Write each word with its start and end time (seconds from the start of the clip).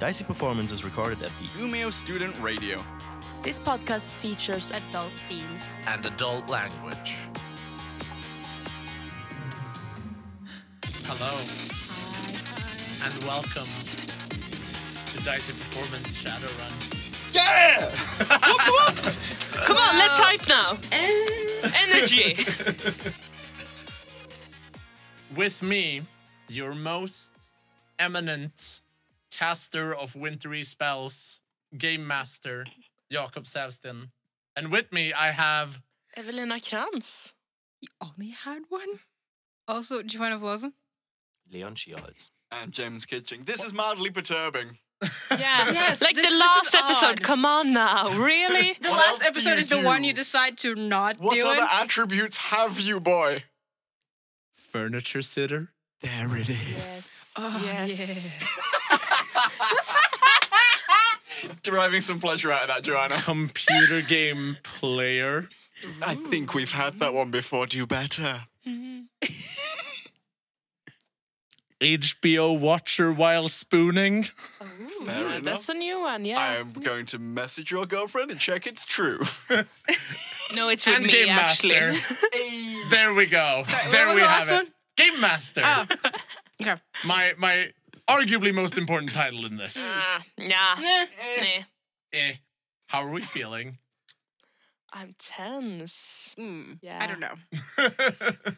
Dicey 0.00 0.24
Performance 0.24 0.72
is 0.72 0.82
recorded 0.82 1.22
at 1.22 1.30
the 1.40 1.60
Umeå 1.62 1.92
Student 1.92 2.34
Radio. 2.40 2.82
This 3.42 3.58
podcast 3.58 4.08
features 4.08 4.70
adult 4.70 5.12
themes. 5.28 5.68
and 5.86 6.06
adult 6.06 6.48
language. 6.48 7.18
Hello 11.04 11.36
and 13.04 13.24
welcome 13.24 13.68
to 15.12 15.22
Dicey 15.22 15.52
Performance 15.52 16.08
Shadowrun. 16.22 16.72
Yeah! 17.34 17.90
Come 19.66 19.76
on, 19.76 19.98
let's 19.98 20.18
hype 20.18 20.48
now. 20.48 20.78
Eh. 20.92 21.26
Energy. 21.92 22.36
With 25.36 25.62
me, 25.62 26.00
your 26.48 26.74
most 26.74 27.32
eminent 27.98 28.80
caster 29.40 29.94
of 29.94 30.14
wintry 30.14 30.62
spells, 30.62 31.40
game 31.78 32.06
master, 32.06 32.64
Jakob 33.10 33.44
Savstin. 33.44 34.10
And 34.54 34.70
with 34.70 34.92
me, 34.92 35.12
I 35.14 35.30
have 35.30 35.80
Evelina 36.16 36.60
Krantz. 36.60 37.32
You 37.80 37.88
only 38.02 38.32
had 38.32 38.62
one? 38.68 39.00
Also, 39.66 40.02
Joanna 40.02 40.38
Vlosen? 40.38 40.72
Leon 41.50 41.74
Shields. 41.76 42.30
And 42.52 42.72
James 42.72 43.06
Kitching. 43.06 43.44
This 43.44 43.64
is 43.64 43.72
mildly 43.72 44.10
perturbing. 44.10 44.78
Yeah. 45.30 45.70
Yes, 45.72 46.02
like 46.02 46.14
this- 46.16 46.28
the 46.30 46.36
last 46.36 46.74
episode. 46.74 47.06
odd. 47.20 47.22
Come 47.22 47.46
on 47.46 47.72
now. 47.72 48.10
Really? 48.18 48.76
The 48.82 48.90
What 48.90 48.98
last 48.98 49.26
episode 49.26 49.52
you 49.54 49.60
is 49.64 49.68
the 49.70 49.80
one 49.80 50.04
you 50.04 50.12
decide 50.12 50.58
to 50.58 50.74
not 50.74 51.18
What 51.18 51.38
do 51.38 51.44
What 51.46 51.56
other 51.56 51.66
it. 51.72 51.82
attributes 51.82 52.36
have 52.52 52.78
you, 52.78 53.00
boy? 53.00 53.44
Furniture 54.72 55.22
Sitter. 55.22 55.70
There 56.02 56.36
it 56.36 56.50
is. 56.50 57.08
Oh, 57.38 57.62
Yes. 57.64 58.38
Deriving 61.62 62.00
some 62.00 62.20
pleasure 62.20 62.50
out 62.52 62.62
of 62.62 62.68
that, 62.68 62.82
Joanna. 62.82 63.16
Computer 63.22 64.00
game 64.02 64.56
player. 64.62 65.48
I 66.02 66.14
think 66.14 66.54
we've 66.54 66.70
had 66.72 67.00
that 67.00 67.12
one 67.14 67.30
before. 67.30 67.66
Do 67.66 67.86
better. 67.86 68.42
HBO 71.80 72.58
watcher 72.58 73.10
while 73.10 73.48
spooning. 73.48 74.26
Ooh, 74.62 75.06
Fair 75.06 75.28
yeah, 75.30 75.40
that's 75.42 75.70
a 75.70 75.74
new 75.74 76.00
one. 76.00 76.26
Yeah. 76.26 76.38
I 76.38 76.52
Yeah. 76.54 76.60
am 76.60 76.72
going 76.72 77.06
to 77.06 77.18
message 77.18 77.70
your 77.70 77.86
girlfriend 77.86 78.30
and 78.30 78.38
check 78.38 78.66
it's 78.66 78.84
true. 78.84 79.20
No, 80.52 80.68
it's 80.68 80.84
with 80.84 80.96
And 80.96 81.06
me 81.06 81.12
Game 81.12 81.28
actually. 81.28 81.76
Master. 81.78 82.16
There 82.90 83.14
we 83.14 83.26
go. 83.26 83.62
Sorry, 83.64 83.92
there 83.92 84.06
was 84.08 84.14
we 84.16 84.20
the 84.20 84.26
have 84.26 84.48
last 84.48 84.50
it. 84.50 84.54
one? 84.54 84.66
Game 84.96 85.20
Master. 85.20 85.60
Oh. 85.64 85.86
Okay. 86.60 86.74
My 87.06 87.34
my 87.38 87.72
arguably 88.16 88.52
most 88.54 88.76
important 88.78 89.12
title 89.12 89.46
in 89.46 89.56
this. 89.56 89.76
Ah, 89.78 90.22
yeah. 90.36 90.74
Eh. 90.78 91.06
Nah. 91.58 91.64
Eh. 92.18 92.32
How 92.88 93.02
are 93.06 93.10
we 93.10 93.22
feeling? 93.22 93.78
I'm 94.92 95.14
tense. 95.18 96.34
Mm, 96.38 96.78
Yeah. 96.82 96.98
I 97.00 97.06
don't 97.06 97.20
know. 97.20 97.34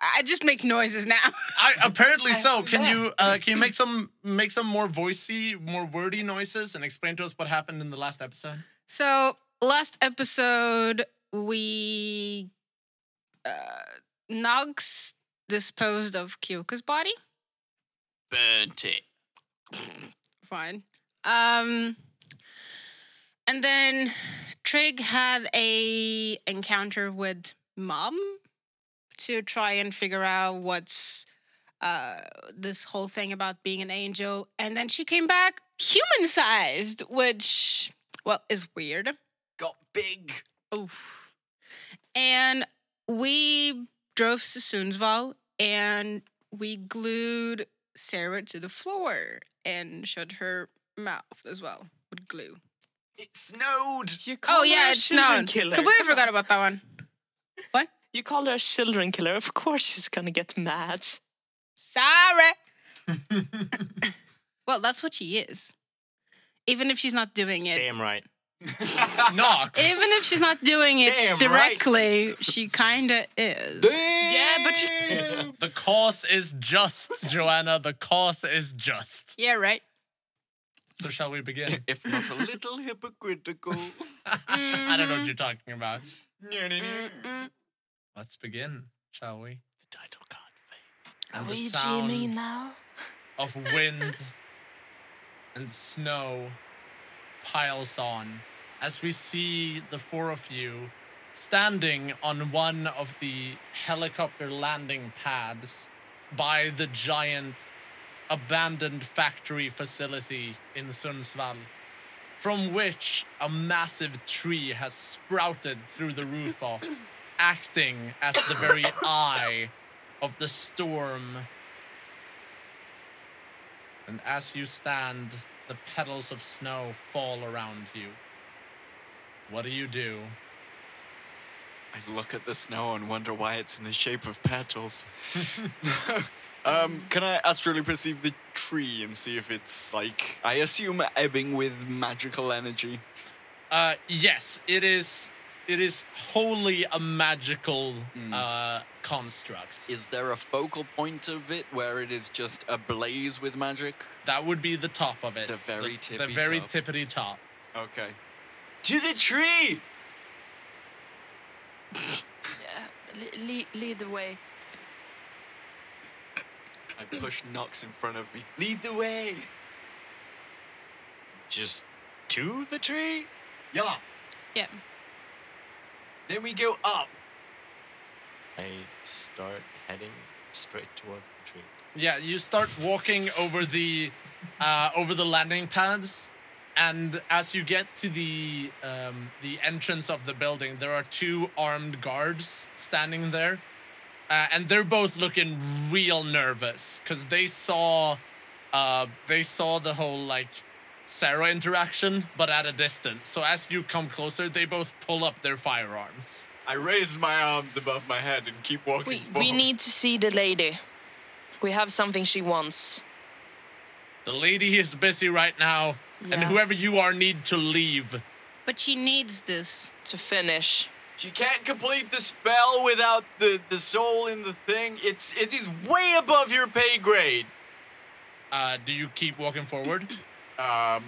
I 0.00 0.22
just 0.22 0.44
make 0.44 0.64
noises 0.64 1.06
now. 1.06 1.16
I 1.58 1.72
apparently 1.84 2.32
so. 2.32 2.62
Can 2.62 2.82
you 2.90 3.12
uh 3.18 3.38
can 3.40 3.54
you 3.54 3.60
make 3.60 3.74
some 3.74 4.10
make 4.22 4.50
some 4.52 4.66
more 4.66 4.86
voicey, 4.88 5.58
more 5.60 5.84
wordy 5.86 6.22
noises 6.22 6.74
and 6.74 6.84
explain 6.84 7.16
to 7.16 7.24
us 7.24 7.32
what 7.36 7.48
happened 7.48 7.80
in 7.80 7.90
the 7.90 7.96
last 7.96 8.20
episode? 8.20 8.64
So, 8.88 9.36
last 9.62 9.96
episode, 10.02 11.06
we. 11.32 12.50
Uh, 13.44 13.82
Nox 14.30 15.12
disposed 15.48 16.16
of 16.16 16.40
Kyoko's 16.40 16.80
body. 16.82 17.12
Burnt 18.30 18.84
it. 18.84 19.02
Fine. 20.44 20.82
Um, 21.24 21.96
and 23.46 23.62
then 23.62 24.10
Trig 24.62 25.00
had 25.00 25.48
a 25.54 26.38
encounter 26.46 27.10
with 27.10 27.54
Mom 27.76 28.18
to 29.18 29.42
try 29.42 29.72
and 29.72 29.94
figure 29.94 30.24
out 30.24 30.56
what's 30.56 31.26
uh 31.80 32.20
this 32.56 32.84
whole 32.84 33.08
thing 33.08 33.32
about 33.32 33.62
being 33.62 33.82
an 33.82 33.90
angel, 33.90 34.48
and 34.58 34.76
then 34.76 34.88
she 34.88 35.04
came 35.04 35.26
back 35.26 35.60
human 35.78 36.28
sized, 36.28 37.02
which 37.08 37.92
well 38.24 38.42
is 38.48 38.68
weird. 38.74 39.10
Got 39.58 39.76
big. 39.92 40.32
Oof. 40.74 41.32
And 42.14 42.66
we 43.08 43.86
drove 44.14 44.40
to 44.40 44.58
Sundsvall 44.58 45.34
and 45.58 46.22
we 46.50 46.76
glued 46.76 47.66
Sarah 47.96 48.42
to 48.42 48.60
the 48.60 48.68
floor 48.68 49.40
and 49.64 50.06
shut 50.06 50.32
her 50.32 50.68
mouth 50.96 51.22
as 51.48 51.60
well 51.62 51.86
with 52.10 52.26
glue. 52.28 52.56
It 53.16 53.36
snowed. 53.36 54.10
You 54.26 54.36
Oh 54.48 54.62
yeah, 54.64 54.90
it 54.90 54.96
snowed. 54.98 55.18
children 55.18 55.36
known. 55.38 55.46
Killer. 55.46 55.74
Completely 55.76 55.98
Come 55.98 56.06
forgot 56.06 56.22
on. 56.28 56.28
about 56.30 56.48
that 56.48 56.58
one. 56.58 56.80
What? 57.70 57.88
You 58.12 58.22
called 58.22 58.46
her 58.48 58.54
a 58.54 58.58
children 58.58 59.12
killer. 59.12 59.34
Of 59.34 59.54
course 59.54 59.82
she's 59.82 60.08
gonna 60.08 60.30
get 60.32 60.56
mad. 60.58 61.06
Sorry. 61.76 62.52
well, 64.66 64.80
that's 64.80 65.02
what 65.02 65.14
she 65.14 65.38
is. 65.38 65.74
Even 66.66 66.90
if 66.90 66.98
she's 66.98 67.14
not 67.14 67.34
doing 67.34 67.66
it. 67.66 67.78
Damn 67.78 68.00
right. 68.00 68.24
Nox. 69.34 69.78
Even 69.80 70.08
if 70.12 70.24
she's 70.24 70.40
not 70.40 70.62
doing 70.64 71.00
it 71.00 71.12
Damn 71.12 71.32
right. 71.32 71.40
directly, 71.40 72.34
she 72.40 72.68
kinda 72.68 73.26
is. 73.36 73.84
Yeah, 73.84 74.56
but 74.64 74.82
you- 74.82 75.54
the 75.60 75.68
cause 75.70 76.24
is 76.24 76.54
just, 76.58 77.10
Joanna. 77.28 77.78
The 77.78 77.92
cause 77.94 78.44
is 78.44 78.72
just. 78.72 79.34
Yeah, 79.38 79.54
right. 79.54 79.82
So 81.00 81.08
shall 81.08 81.30
we 81.30 81.40
begin? 81.40 81.80
if 81.86 82.04
not 82.06 82.28
a 82.30 82.34
little 82.34 82.78
hypocritical. 82.78 83.74
I 84.26 84.94
don't 84.96 85.08
know 85.08 85.16
what 85.18 85.26
you're 85.26 85.34
talking 85.34 85.74
about. 85.74 86.00
Mm-mm. 86.44 87.50
Let's 88.16 88.36
begin, 88.36 88.84
shall 89.10 89.40
we? 89.40 89.58
The 89.82 89.88
title 89.98 90.22
card. 90.28 90.40
Are 91.32 91.40
And 91.40 91.48
we 91.48 91.68
sound 91.68 92.08
dreaming 92.08 92.34
now? 92.36 92.72
of 93.38 93.54
wind 93.56 94.14
and 95.56 95.68
snow 95.70 96.48
piles 97.44 97.98
on 97.98 98.40
as 98.80 99.02
we 99.02 99.12
see 99.12 99.82
the 99.90 99.98
four 99.98 100.30
of 100.30 100.50
you 100.50 100.90
standing 101.32 102.12
on 102.22 102.52
one 102.52 102.86
of 102.86 103.14
the 103.20 103.52
helicopter 103.72 104.50
landing 104.50 105.12
pads 105.22 105.88
by 106.36 106.70
the 106.76 106.86
giant 106.86 107.54
abandoned 108.30 109.02
factory 109.04 109.68
facility 109.68 110.56
in 110.74 110.88
Sundsvall, 110.88 111.56
from 112.38 112.72
which 112.72 113.26
a 113.40 113.48
massive 113.48 114.24
tree 114.24 114.70
has 114.70 114.92
sprouted 114.92 115.78
through 115.90 116.12
the 116.12 116.24
roof 116.24 116.62
off, 116.62 116.84
acting 117.38 118.14
as 118.22 118.34
the 118.46 118.54
very 118.54 118.84
eye 119.02 119.68
of 120.22 120.38
the 120.38 120.48
storm. 120.48 121.36
And 124.06 124.20
as 124.24 124.54
you 124.54 124.66
stand, 124.66 125.30
the 125.68 125.76
petals 125.94 126.30
of 126.30 126.42
snow 126.42 126.94
fall 127.12 127.44
around 127.44 127.86
you. 127.94 128.08
What 129.50 129.62
do 129.62 129.70
you 129.70 129.86
do? 129.86 130.20
I 131.94 132.12
look 132.12 132.34
at 132.34 132.44
the 132.44 132.54
snow 132.54 132.94
and 132.94 133.08
wonder 133.08 133.32
why 133.32 133.56
it's 133.56 133.78
in 133.78 133.84
the 133.84 133.92
shape 133.92 134.26
of 134.26 134.42
petals. 134.42 135.06
um, 136.64 137.02
can 137.08 137.22
I 137.22 137.40
astrally 137.44 137.82
perceive 137.82 138.22
the 138.22 138.32
tree 138.52 139.04
and 139.04 139.16
see 139.16 139.36
if 139.36 139.50
it's 139.50 139.94
like 139.94 140.38
I 140.42 140.54
assume 140.54 141.02
ebbing 141.16 141.54
with 141.54 141.88
magical 141.88 142.52
energy? 142.52 143.00
Uh, 143.70 143.94
yes, 144.08 144.60
it 144.66 144.82
is. 144.84 145.30
It 145.66 145.80
is 145.80 146.04
wholly 146.32 146.84
a 146.92 147.00
magical 147.00 147.94
Mm. 148.14 148.32
uh, 148.34 148.82
construct. 149.02 149.88
Is 149.88 150.06
there 150.08 150.30
a 150.32 150.36
focal 150.36 150.84
point 150.96 151.28
of 151.28 151.50
it 151.50 151.64
where 151.72 152.00
it 152.02 152.12
is 152.12 152.28
just 152.28 152.64
ablaze 152.68 153.40
with 153.40 153.56
magic? 153.56 153.94
That 154.26 154.44
would 154.44 154.60
be 154.60 154.76
the 154.76 154.88
top 154.88 155.16
of 155.24 155.36
it. 155.38 155.48
The 155.48 155.56
very 155.56 155.92
the, 155.92 155.96
tippy 155.98 156.34
very 156.34 156.60
top. 156.60 156.68
tippity 156.70 157.08
top. 157.08 157.38
Okay. 157.74 158.08
To 158.84 159.00
the 159.00 159.14
tree! 159.14 159.80
Yeah, 161.94 162.00
le- 163.14 163.38
le- 163.46 163.66
lead 163.80 163.98
the 163.98 164.08
way. 164.08 164.36
I 166.98 167.04
push 167.04 167.42
Nox 167.52 167.82
in 167.82 167.90
front 167.90 168.16
of 168.18 168.32
me. 168.34 168.44
Lead 168.58 168.82
the 168.82 168.92
way! 168.92 169.34
Just 171.48 171.84
to 172.28 172.66
the 172.70 172.78
tree? 172.78 173.26
Yeah. 173.72 173.96
Yeah. 174.54 174.66
Then 176.28 176.42
we 176.42 176.54
go 176.54 176.76
up. 176.84 177.08
I 178.56 178.70
start 179.02 179.62
heading 179.88 180.12
straight 180.52 180.88
towards 180.96 181.26
the 181.26 181.50
tree. 181.50 181.62
Yeah, 181.96 182.18
you 182.18 182.38
start 182.38 182.70
walking 182.82 183.28
over 183.38 183.64
the 183.64 184.10
uh, 184.60 184.90
over 184.96 185.14
the 185.14 185.24
landing 185.24 185.66
pads, 185.66 186.30
and 186.76 187.20
as 187.30 187.54
you 187.54 187.62
get 187.62 187.86
to 187.96 188.08
the 188.08 188.70
um, 188.82 189.30
the 189.42 189.58
entrance 189.62 190.10
of 190.10 190.26
the 190.26 190.34
building, 190.34 190.76
there 190.78 190.92
are 190.92 191.02
two 191.02 191.50
armed 191.58 192.00
guards 192.00 192.66
standing 192.76 193.30
there, 193.30 193.60
uh, 194.30 194.46
and 194.52 194.68
they're 194.68 194.84
both 194.84 195.16
looking 195.16 195.58
real 195.90 196.24
nervous 196.24 197.00
because 197.02 197.26
they 197.26 197.46
saw 197.46 198.16
uh, 198.72 199.06
they 199.26 199.42
saw 199.42 199.78
the 199.78 199.94
whole 199.94 200.20
like 200.20 200.48
Sarah 201.06 201.50
interaction, 201.50 202.26
but 202.36 202.48
at 202.48 202.66
a 202.66 202.72
distance. 202.72 203.28
So 203.28 203.42
as 203.44 203.70
you 203.70 203.82
come 203.82 204.08
closer, 204.08 204.48
they 204.48 204.64
both 204.64 204.94
pull 205.06 205.24
up 205.24 205.42
their 205.42 205.56
firearms. 205.56 206.48
I 206.66 206.74
raise 206.74 207.18
my 207.18 207.40
arms 207.42 207.70
above 207.76 208.04
my 208.08 208.16
head 208.16 208.44
and 208.46 208.62
keep 208.62 208.86
walking 208.86 209.06
We, 209.08 209.18
forward. 209.18 209.38
we 209.38 209.52
need 209.52 209.78
to 209.80 209.90
see 209.90 210.16
the 210.16 210.30
lady. 210.30 210.78
We 211.60 211.72
have 211.72 211.92
something 211.92 212.24
she 212.24 212.40
wants. 212.40 213.02
The 214.24 214.32
lady 214.32 214.78
is 214.78 214.94
busy 214.94 215.28
right 215.28 215.58
now, 215.58 215.96
and 216.30 216.42
whoever 216.44 216.72
you 216.72 216.98
are 216.98 217.12
need 217.12 217.44
to 217.46 217.56
leave. 217.58 218.22
But 218.64 218.78
she 218.78 218.96
needs 218.96 219.42
this. 219.42 219.92
to 220.06 220.16
finish. 220.16 220.88
She 221.16 221.30
can't 221.30 221.64
complete 221.64 222.10
the 222.10 222.20
spell 222.20 222.82
without 222.82 223.24
the, 223.38 223.60
the 223.68 223.78
soul 223.78 224.26
in 224.26 224.42
the 224.42 224.54
thing. 224.66 224.96
It's 225.02 225.32
it 225.34 225.52
is 225.52 225.68
way 225.88 226.16
above 226.18 226.50
your 226.50 226.66
pay 226.66 226.98
grade. 226.98 227.46
Uh, 228.50 228.78
do 228.84 228.92
you 228.92 229.08
keep 229.14 229.38
walking 229.38 229.66
forward? 229.66 230.08
Um, 230.58 231.04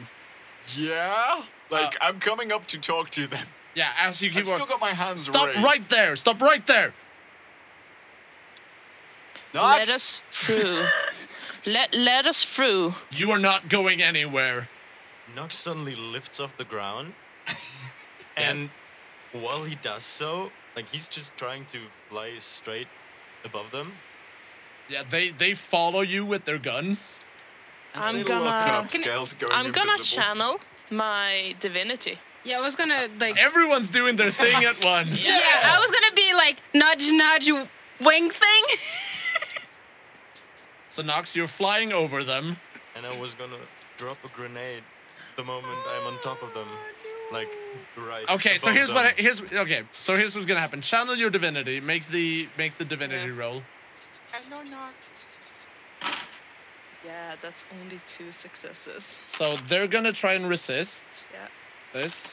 yeah. 0.76 1.42
Like 1.70 1.96
Uh, 2.00 2.06
I'm 2.06 2.20
coming 2.20 2.52
up 2.52 2.66
to 2.68 2.78
talk 2.78 3.10
to 3.10 3.26
them. 3.26 3.46
Yeah, 3.74 3.92
as 3.98 4.22
you 4.22 4.30
keep 4.30 4.40
I've 4.40 4.46
still 4.48 4.66
got 4.66 4.80
my 4.80 4.94
hands 4.94 5.26
Stop 5.26 5.46
raised. 5.48 5.62
right 5.62 5.88
there! 5.90 6.16
Stop 6.16 6.40
right 6.40 6.66
there! 6.66 6.94
Nox, 9.54 9.78
Let 9.78 9.88
us 9.88 10.22
through. 10.30 10.84
let 11.72 11.94
let 11.94 12.26
us 12.26 12.42
through. 12.44 12.94
You 13.10 13.30
are 13.30 13.38
not 13.38 13.68
going 13.68 14.02
anywhere. 14.02 14.68
Nox 15.34 15.56
suddenly 15.56 15.94
lifts 15.94 16.40
off 16.40 16.56
the 16.56 16.64
ground, 16.64 17.14
and 18.36 18.70
while 19.32 19.64
he 19.64 19.74
does 19.76 20.04
so, 20.04 20.50
like 20.74 20.88
he's 20.88 21.08
just 21.08 21.36
trying 21.36 21.66
to 21.66 21.80
fly 22.08 22.32
straight 22.38 22.88
above 23.44 23.70
them. 23.72 23.92
Yeah, 24.88 25.02
they 25.08 25.30
they 25.30 25.54
follow 25.54 26.00
you 26.00 26.24
with 26.24 26.44
their 26.44 26.58
guns. 26.58 27.20
I'm 27.96 28.12
They 28.14 28.18
look 28.20 28.28
gonna- 28.28 28.50
up 28.50 28.84
I- 28.84 28.88
scales 28.88 29.34
going 29.34 29.52
I'm 29.52 29.72
gonna 29.72 29.92
invisible. 29.92 30.22
channel 30.22 30.60
my 30.90 31.54
divinity. 31.60 32.18
Yeah, 32.44 32.58
I 32.58 32.60
was 32.62 32.76
gonna 32.76 33.08
like. 33.18 33.36
Everyone's 33.36 33.90
doing 33.90 34.16
their 34.16 34.30
thing 34.30 34.64
at 34.64 34.84
once. 34.84 35.26
yeah, 35.26 35.74
I 35.74 35.78
was 35.80 35.90
gonna 35.90 36.14
be 36.14 36.32
like 36.34 36.58
nudge, 36.74 37.10
nudge, 37.12 37.48
wing 38.00 38.30
thing. 38.30 38.64
So 40.88 41.02
Nox, 41.02 41.36
you're 41.36 41.46
flying 41.48 41.92
over 41.92 42.24
them. 42.24 42.56
And 42.94 43.04
I 43.04 43.14
was 43.20 43.34
gonna 43.34 43.58
drop 43.98 44.16
a 44.24 44.28
grenade 44.28 44.82
the 45.36 45.44
moment 45.44 45.76
I'm 45.90 46.06
on 46.06 46.18
top 46.22 46.42
of 46.42 46.54
them, 46.54 46.68
like 47.30 47.48
right. 47.98 48.26
Okay, 48.30 48.56
so 48.56 48.72
here's 48.72 48.88
them. 48.88 48.94
what 48.96 49.14
here's 49.18 49.42
okay. 49.42 49.82
So 49.92 50.16
here's 50.16 50.34
what's 50.34 50.46
gonna 50.46 50.60
happen. 50.60 50.80
Channel 50.80 51.16
your 51.16 51.28
divinity. 51.28 51.80
Make 51.80 52.08
the 52.08 52.48
make 52.56 52.78
the 52.78 52.86
divinity 52.86 53.28
Yeah. 53.30 53.38
roll. 53.38 53.62
I 54.32 54.48
know 54.48 54.62
not. 54.70 54.94
Yeah, 57.06 57.36
that's 57.40 57.64
only 57.80 58.00
two 58.04 58.32
successes. 58.32 59.04
So 59.04 59.56
they're 59.68 59.86
gonna 59.86 60.12
try 60.12 60.32
and 60.34 60.48
resist 60.48 61.04
Yeah. 61.32 61.46
this, 61.92 62.32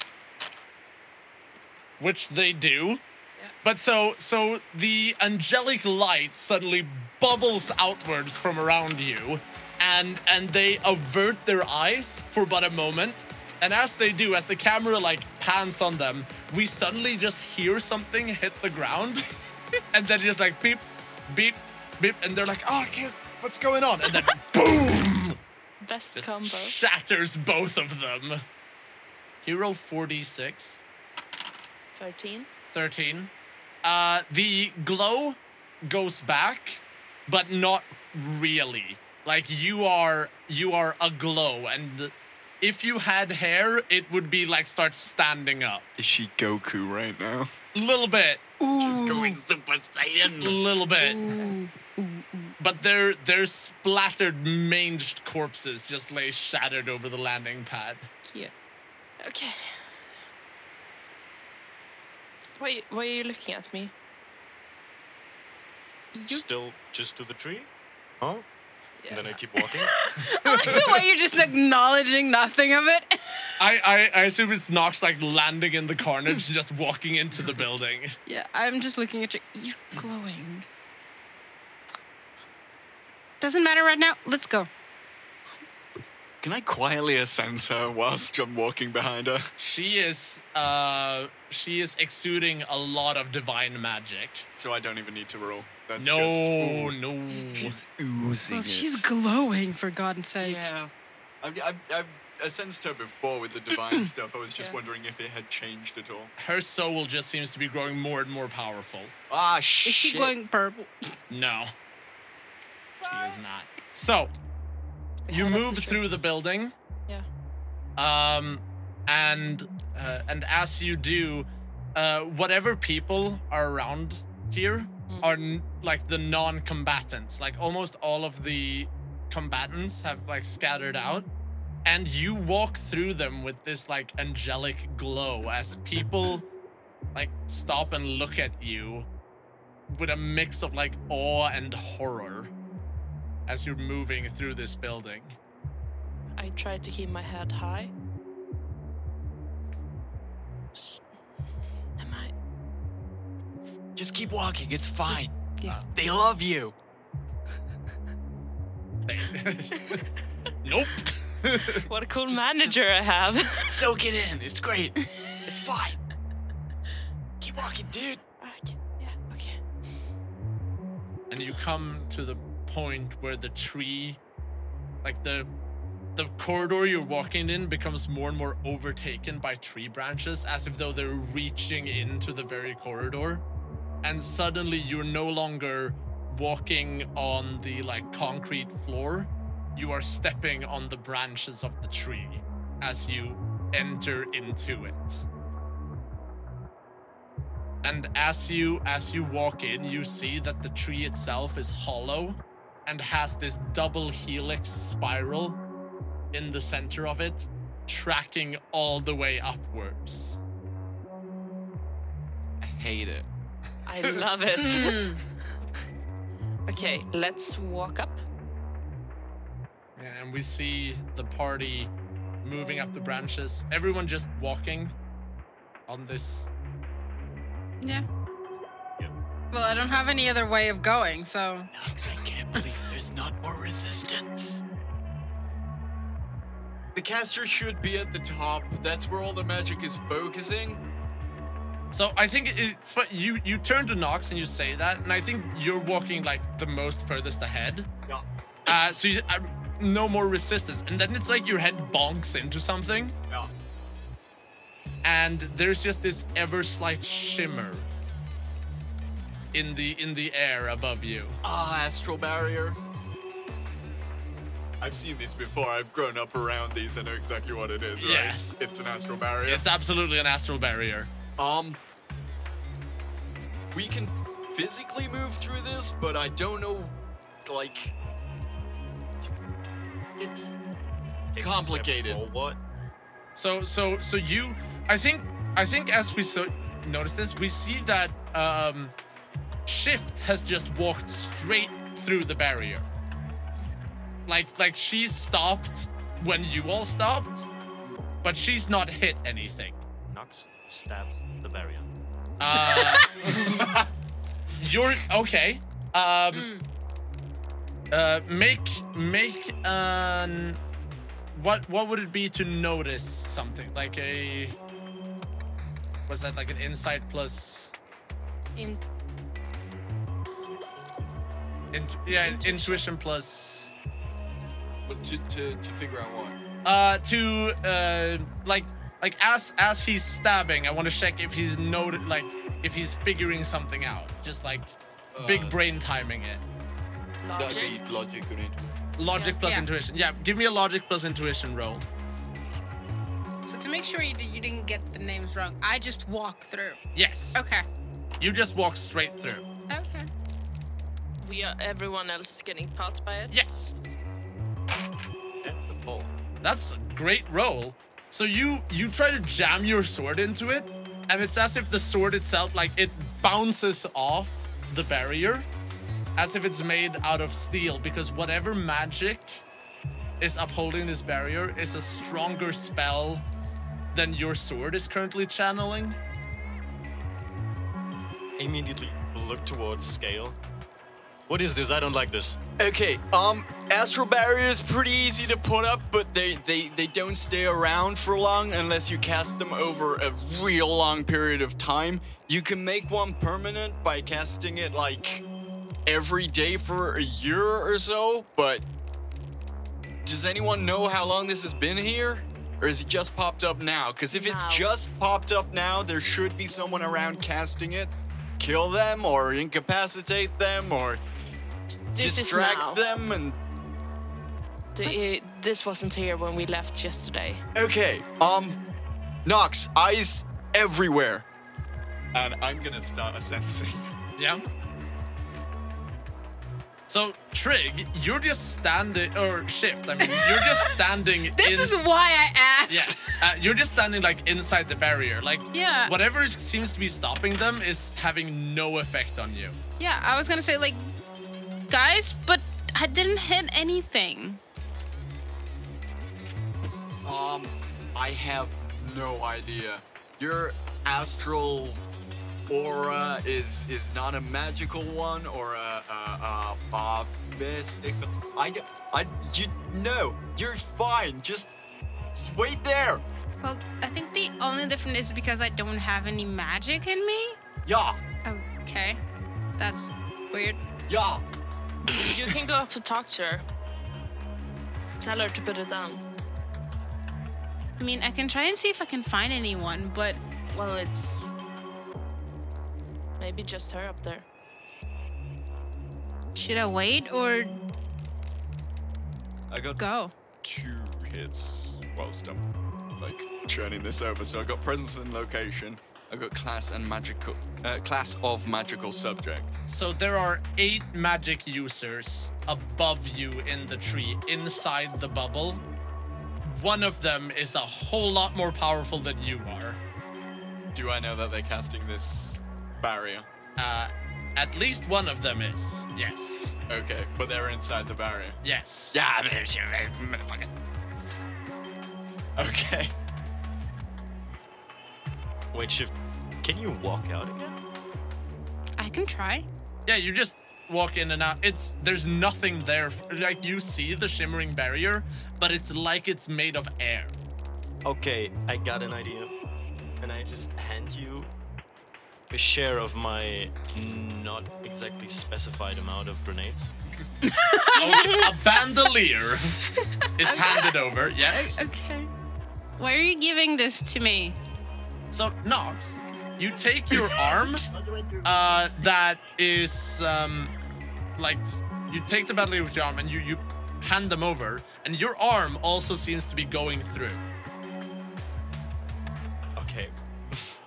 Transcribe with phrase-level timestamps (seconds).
[2.00, 2.98] which they do.
[3.42, 3.50] Yeah.
[3.64, 6.88] But so so the angelic light suddenly
[7.20, 9.40] bubbles outwards from around you,
[9.80, 13.16] and and they avert their eyes for but a moment.
[13.62, 17.80] And as they do, as the camera like pans on them, we suddenly just hear
[17.80, 19.24] something hit the ground,
[19.94, 20.80] and then just like beep,
[21.36, 21.56] beep,
[22.02, 23.14] beep, and they're like, "Oh, I can't,
[23.44, 24.24] what's going on?" And then
[24.54, 25.38] boom,
[25.88, 26.48] Best just combo.
[26.48, 28.40] shatters both of them.
[29.46, 30.78] Hero 46.
[31.96, 32.46] 13.
[32.74, 33.30] 13.
[33.84, 35.36] Uh, the glow
[35.90, 36.80] goes back,
[37.30, 37.84] but not
[38.40, 38.98] really.
[39.26, 42.12] Like you are you are aglow, and
[42.62, 45.82] if you had hair, it would be like start standing up.
[45.98, 47.48] Is she Goku right now?
[47.76, 50.42] A Little bit, She's going Super Saiyan.
[50.46, 51.16] A little bit.
[51.16, 51.70] Ooh,
[52.00, 52.02] ooh,
[52.36, 52.43] ooh.
[52.64, 57.98] But their their splattered manged corpses just lay shattered over the landing pad.
[58.32, 58.50] Cute.
[59.28, 59.52] Okay.
[62.60, 63.90] Why, why are you looking at me?
[66.14, 67.62] You- Still just to the tree?
[68.20, 68.36] Huh?
[69.04, 69.10] Yeah.
[69.10, 69.82] And then I keep walking.
[70.46, 73.20] I like the way you're just acknowledging nothing of it.
[73.60, 73.80] I,
[74.16, 77.54] I, I assume it's Nox like landing in the carnage, and just walking into the
[77.54, 78.02] building.
[78.26, 79.42] yeah, I'm just looking at you.
[79.62, 80.64] You're glowing.
[83.44, 84.14] Doesn't matter right now.
[84.26, 84.68] Let's go.
[86.42, 89.40] Can I quietly sense her whilst I'm walking behind her?
[89.58, 94.30] She is uh she is exuding a lot of divine magic.
[94.56, 95.66] So I don't even need to roll.
[95.90, 96.42] That's no, just.
[96.42, 97.28] ooh, no.
[97.54, 98.56] She's oozing.
[98.56, 99.04] Well, she's it.
[99.04, 100.56] glowing for God's sake.
[100.56, 100.88] Yeah.
[101.44, 101.76] I've, I've,
[102.42, 104.34] I've sensed her before with the divine stuff.
[104.34, 104.76] I was just Yeah.
[104.76, 106.28] wondering if it had changed at all.
[106.48, 109.02] Her soul just seems to be growing more and more powerful.
[109.34, 109.90] Ah, shit.
[109.90, 110.86] Is she glowing purple?
[111.30, 111.66] No.
[113.12, 113.64] She is not.
[113.94, 114.28] So,
[115.30, 116.72] you move through the building.
[117.10, 117.22] Yeah.
[117.98, 118.60] Um
[119.08, 121.46] and uh, and as you do,
[121.96, 125.20] uh whatever people are around here Mm.
[125.22, 127.42] are n- like the non-combatants.
[127.42, 128.88] Like almost all of the
[129.30, 131.26] combatants have like scattered out
[131.86, 136.42] and you walk through them with this like angelic glow as people
[137.16, 139.04] like stop and look at you
[140.00, 142.48] with a mix of like awe and horror
[143.48, 145.22] as you're moving through this building.
[146.38, 147.90] I try to keep my head high.
[150.74, 151.02] S-
[152.00, 152.32] Am I?
[153.96, 154.72] Just keep walking.
[154.72, 155.28] It's fine.
[155.62, 155.74] yeah.
[155.78, 156.74] Uh, they love you.
[160.66, 160.88] nope.
[161.90, 163.36] What a cool manager I have.
[163.68, 164.40] Soak it in.
[164.42, 164.94] It's great.
[164.96, 165.92] It's fine.
[167.42, 168.18] Keep walking, dude.
[168.42, 168.76] okay.
[169.02, 169.08] Yeah.
[169.34, 169.60] Okay.
[171.32, 172.38] and you come to the
[172.74, 174.18] point where the tree
[175.04, 175.46] like the
[176.16, 180.78] the corridor you're walking in becomes more and more overtaken by tree branches as if
[180.78, 183.40] though they're reaching into the very corridor.
[184.04, 185.94] And suddenly you're no longer
[186.38, 189.28] walking on the like concrete floor.
[189.76, 192.30] You are stepping on the branches of the tree
[192.84, 193.36] as you
[193.74, 195.26] enter into it.
[197.84, 202.36] And as you as you walk in, you see that the tree itself is hollow
[202.88, 205.56] and has this double helix spiral
[206.34, 207.48] in the center of it
[207.88, 210.40] tracking all the way upwards.
[212.62, 213.24] I hate it.
[213.88, 214.58] I love it.
[214.58, 215.16] Mm.
[216.70, 218.20] okay, let's walk up.
[219.98, 221.88] And we see the party
[222.46, 223.66] moving up the branches.
[223.72, 224.90] Everyone just walking
[225.88, 226.48] on this.
[227.82, 228.04] Yeah.
[229.54, 229.62] Yep.
[229.62, 231.40] Well, I don't have any other way of going, so.
[231.86, 234.64] Alex, I can't believe there's not more resistance.
[236.96, 238.64] The caster should be at the top.
[238.84, 240.78] That's where all the magic is focusing.
[241.92, 245.14] So I think it's fu- you you turn to Nox and you say that, and
[245.14, 247.86] I think you're walking like the most furthest ahead.
[248.10, 248.22] Yeah.
[248.66, 249.40] Uh, so you, uh,
[249.80, 253.48] no more resistance, and then it's like your head bonks into something, Yeah.
[255.06, 257.76] and there's just this ever slight shimmer
[259.54, 261.26] in the in the air above you.
[261.44, 262.74] Ah, astral barrier.
[264.82, 265.66] I've seen these before.
[265.68, 266.98] I've grown up around these.
[266.98, 268.04] I know exactly what it is.
[268.04, 268.12] Right?
[268.12, 268.56] Yes.
[268.60, 269.54] It's an astral barrier.
[269.54, 271.08] It's absolutely an astral barrier.
[271.40, 271.78] Um,
[273.78, 274.10] we can
[274.56, 276.88] physically move through this, but I don't know,
[277.52, 277.94] like,
[280.20, 280.54] it's
[281.34, 282.16] Take a step Complicated.
[282.32, 282.58] Forward.
[283.36, 284.54] So so so you
[284.90, 285.22] I think
[285.56, 286.46] I think as we so
[286.88, 288.90] notice this, we see that um
[289.66, 292.82] Shift has just walked straight through the barrier.
[294.28, 295.90] Like like she stopped
[296.24, 297.40] when you all stopped,
[298.24, 299.74] but she's not hit anything.
[300.16, 301.80] Nox stabs the barrier.
[302.40, 302.98] Uh,
[304.64, 305.60] you're okay.
[305.94, 306.60] Um,
[307.92, 310.58] uh, make make an
[311.42, 314.50] what what would it be to notice something like a
[316.10, 317.70] was that like an insight plus
[318.58, 318.78] In-
[321.74, 323.70] int- yeah intuition plus
[324.88, 326.28] but to, to, to figure out what.
[326.66, 328.66] uh to uh like
[329.02, 332.26] like as as he's stabbing i want to check if he's noted like
[332.64, 334.62] if he's figuring something out just like
[335.28, 336.38] big Uh, brain timing it
[337.28, 337.88] That'd Logic.
[337.88, 338.52] be logic or intuition.
[339.00, 339.40] Logic Yeah.
[339.40, 339.60] plus Yeah.
[339.60, 339.96] intuition.
[339.96, 341.80] Yeah, give me a logic plus intuition roll.
[343.46, 346.74] So to make sure you, you didn't get the names wrong, I just walk through.
[346.96, 347.34] Yes.
[347.38, 347.62] Okay.
[348.20, 349.46] You just walk straight through.
[349.72, 350.04] Okay.
[351.30, 353.30] We are everyone else is getting caught by it.
[353.34, 353.74] Yes.
[355.44, 356.02] That's a four.
[356.42, 357.74] That's a great roll.
[358.10, 360.64] So you you try to jam your sword into it,
[361.10, 362.90] and it's as if the sword itself like it
[363.22, 364.30] bounces off
[364.76, 365.44] the barrier,
[366.18, 367.80] as if it's made out of steel.
[367.80, 369.20] Because whatever magic
[370.22, 373.22] is upholding this barrier is a stronger spell
[373.96, 375.94] than your sword is currently channeling.
[378.40, 378.90] Immediately
[379.28, 380.34] look towards Scale.
[381.34, 381.72] What is this?
[381.72, 382.38] I don't like this.
[382.62, 387.18] Okay, um, astral barrier is pretty easy to put up, but they, they, they don't
[387.18, 390.14] stay around for long unless you cast them over a
[390.44, 392.00] real long period of time.
[392.30, 395.26] You can make one permanent by casting it like
[395.88, 398.60] every day for a year or so, but
[400.06, 402.20] does anyone know how long this has been here?
[402.62, 403.92] Or is it just popped up now?
[403.92, 407.90] Because if it's just popped up now, there should be someone around casting it.
[408.38, 411.00] Kill them or incapacitate them or
[411.96, 412.22] This now.
[412.24, 413.34] distract them and
[414.76, 417.36] The- uh, this wasn't here when we left yesterday.
[417.58, 418.52] okay um
[419.26, 421.24] Nox eyes everywhere
[422.16, 423.70] and i'm gonna start sensing
[424.20, 424.40] Yeah.
[426.88, 429.90] So Trig, you're just standing, or Shift.
[429.90, 431.34] I mean, you're just standing.
[431.36, 432.32] This in, is why I
[432.62, 432.76] asked.
[432.76, 435.20] Yes, uh, you're just standing like inside the barrier.
[435.24, 435.90] Like Yeah.
[435.90, 439.50] whatever seems to be stopping them is having no effect on you.
[439.80, 440.76] Yeah, I was gonna say like,
[441.74, 442.40] guys, but
[442.80, 444.38] I didn't hit anything.
[447.08, 447.42] um
[447.96, 448.48] i have
[448.96, 449.72] no idea.
[450.20, 450.54] Your
[450.86, 451.70] astral
[452.50, 456.02] aura is is not a magical one or a a,
[456.32, 457.06] a, a
[457.40, 458.48] mystical i
[458.94, 459.02] i
[459.34, 459.46] you
[459.90, 461.16] no you're fine.
[461.30, 461.48] Just
[462.14, 463.02] just wait there.
[463.42, 467.22] Well, I think the only difference is because I don't have any magic in me.
[467.66, 467.92] yeah.
[468.62, 468.90] Okay,
[469.58, 469.92] that's
[470.34, 470.56] weird.
[470.90, 471.18] yeah
[472.16, 473.42] You can go up to talk to her.
[475.00, 476.00] Tell her to put it down.
[477.80, 480.16] I mean, I can try and see if I can find anyone, but
[480.58, 481.24] Well, it's
[483.20, 484.20] maybe just her up there.
[486.36, 487.46] should I wait or
[489.52, 490.10] i got go?
[490.42, 490.76] two
[491.12, 494.24] hits whilst I'm like churning this over.
[494.26, 495.78] So I got presence and location.
[496.14, 497.34] I got class and magical
[497.66, 499.58] uh, class of magical subject.
[499.66, 505.58] So there are eight magic users above you in the tree, inside the bubble.
[506.62, 509.74] one of them is a whole lot more powerful than you are.
[510.76, 512.44] Do I know that they're casting this
[512.84, 513.22] barrier?
[513.58, 513.90] Uh,
[514.38, 515.88] at least one of them is.
[515.98, 516.54] Yes.
[516.70, 518.32] Okay, but they're inside the barrier.
[518.46, 518.94] Yes.
[518.96, 519.04] Yeah,
[520.00, 520.50] motherfuckers.
[522.38, 522.88] Okay.
[525.54, 525.94] Wait, Shift,
[526.44, 527.54] can you walk out again?
[528.78, 529.44] I can try.
[529.88, 530.36] Yeah, you just
[530.70, 531.38] walk in and out.
[531.42, 532.92] It's there's nothing there.
[533.12, 535.04] Like you see the shimmering barrier,
[535.40, 537.06] but it's like it's made of air.
[537.86, 539.28] Okay, I got an idea.
[540.02, 541.24] And I just hand you
[542.34, 543.50] a share of my
[544.24, 546.70] not exactly specified amount of grenades.
[547.24, 547.32] Okay,
[547.80, 549.38] oh, a bandolier
[550.20, 551.10] is handed over.
[551.10, 551.60] Yes.
[551.60, 552.06] Okay.
[552.78, 554.34] Why are you giving this to me?
[555.12, 555.98] So Nox,
[556.44, 557.56] you take your arm,
[558.26, 560.50] uh, that is um,
[561.18, 561.38] like
[561.92, 563.38] you take the bandolier with your arm and you you
[563.80, 567.18] hand them over, and your arm also seems to be going through.
[569.58, 569.88] Okay.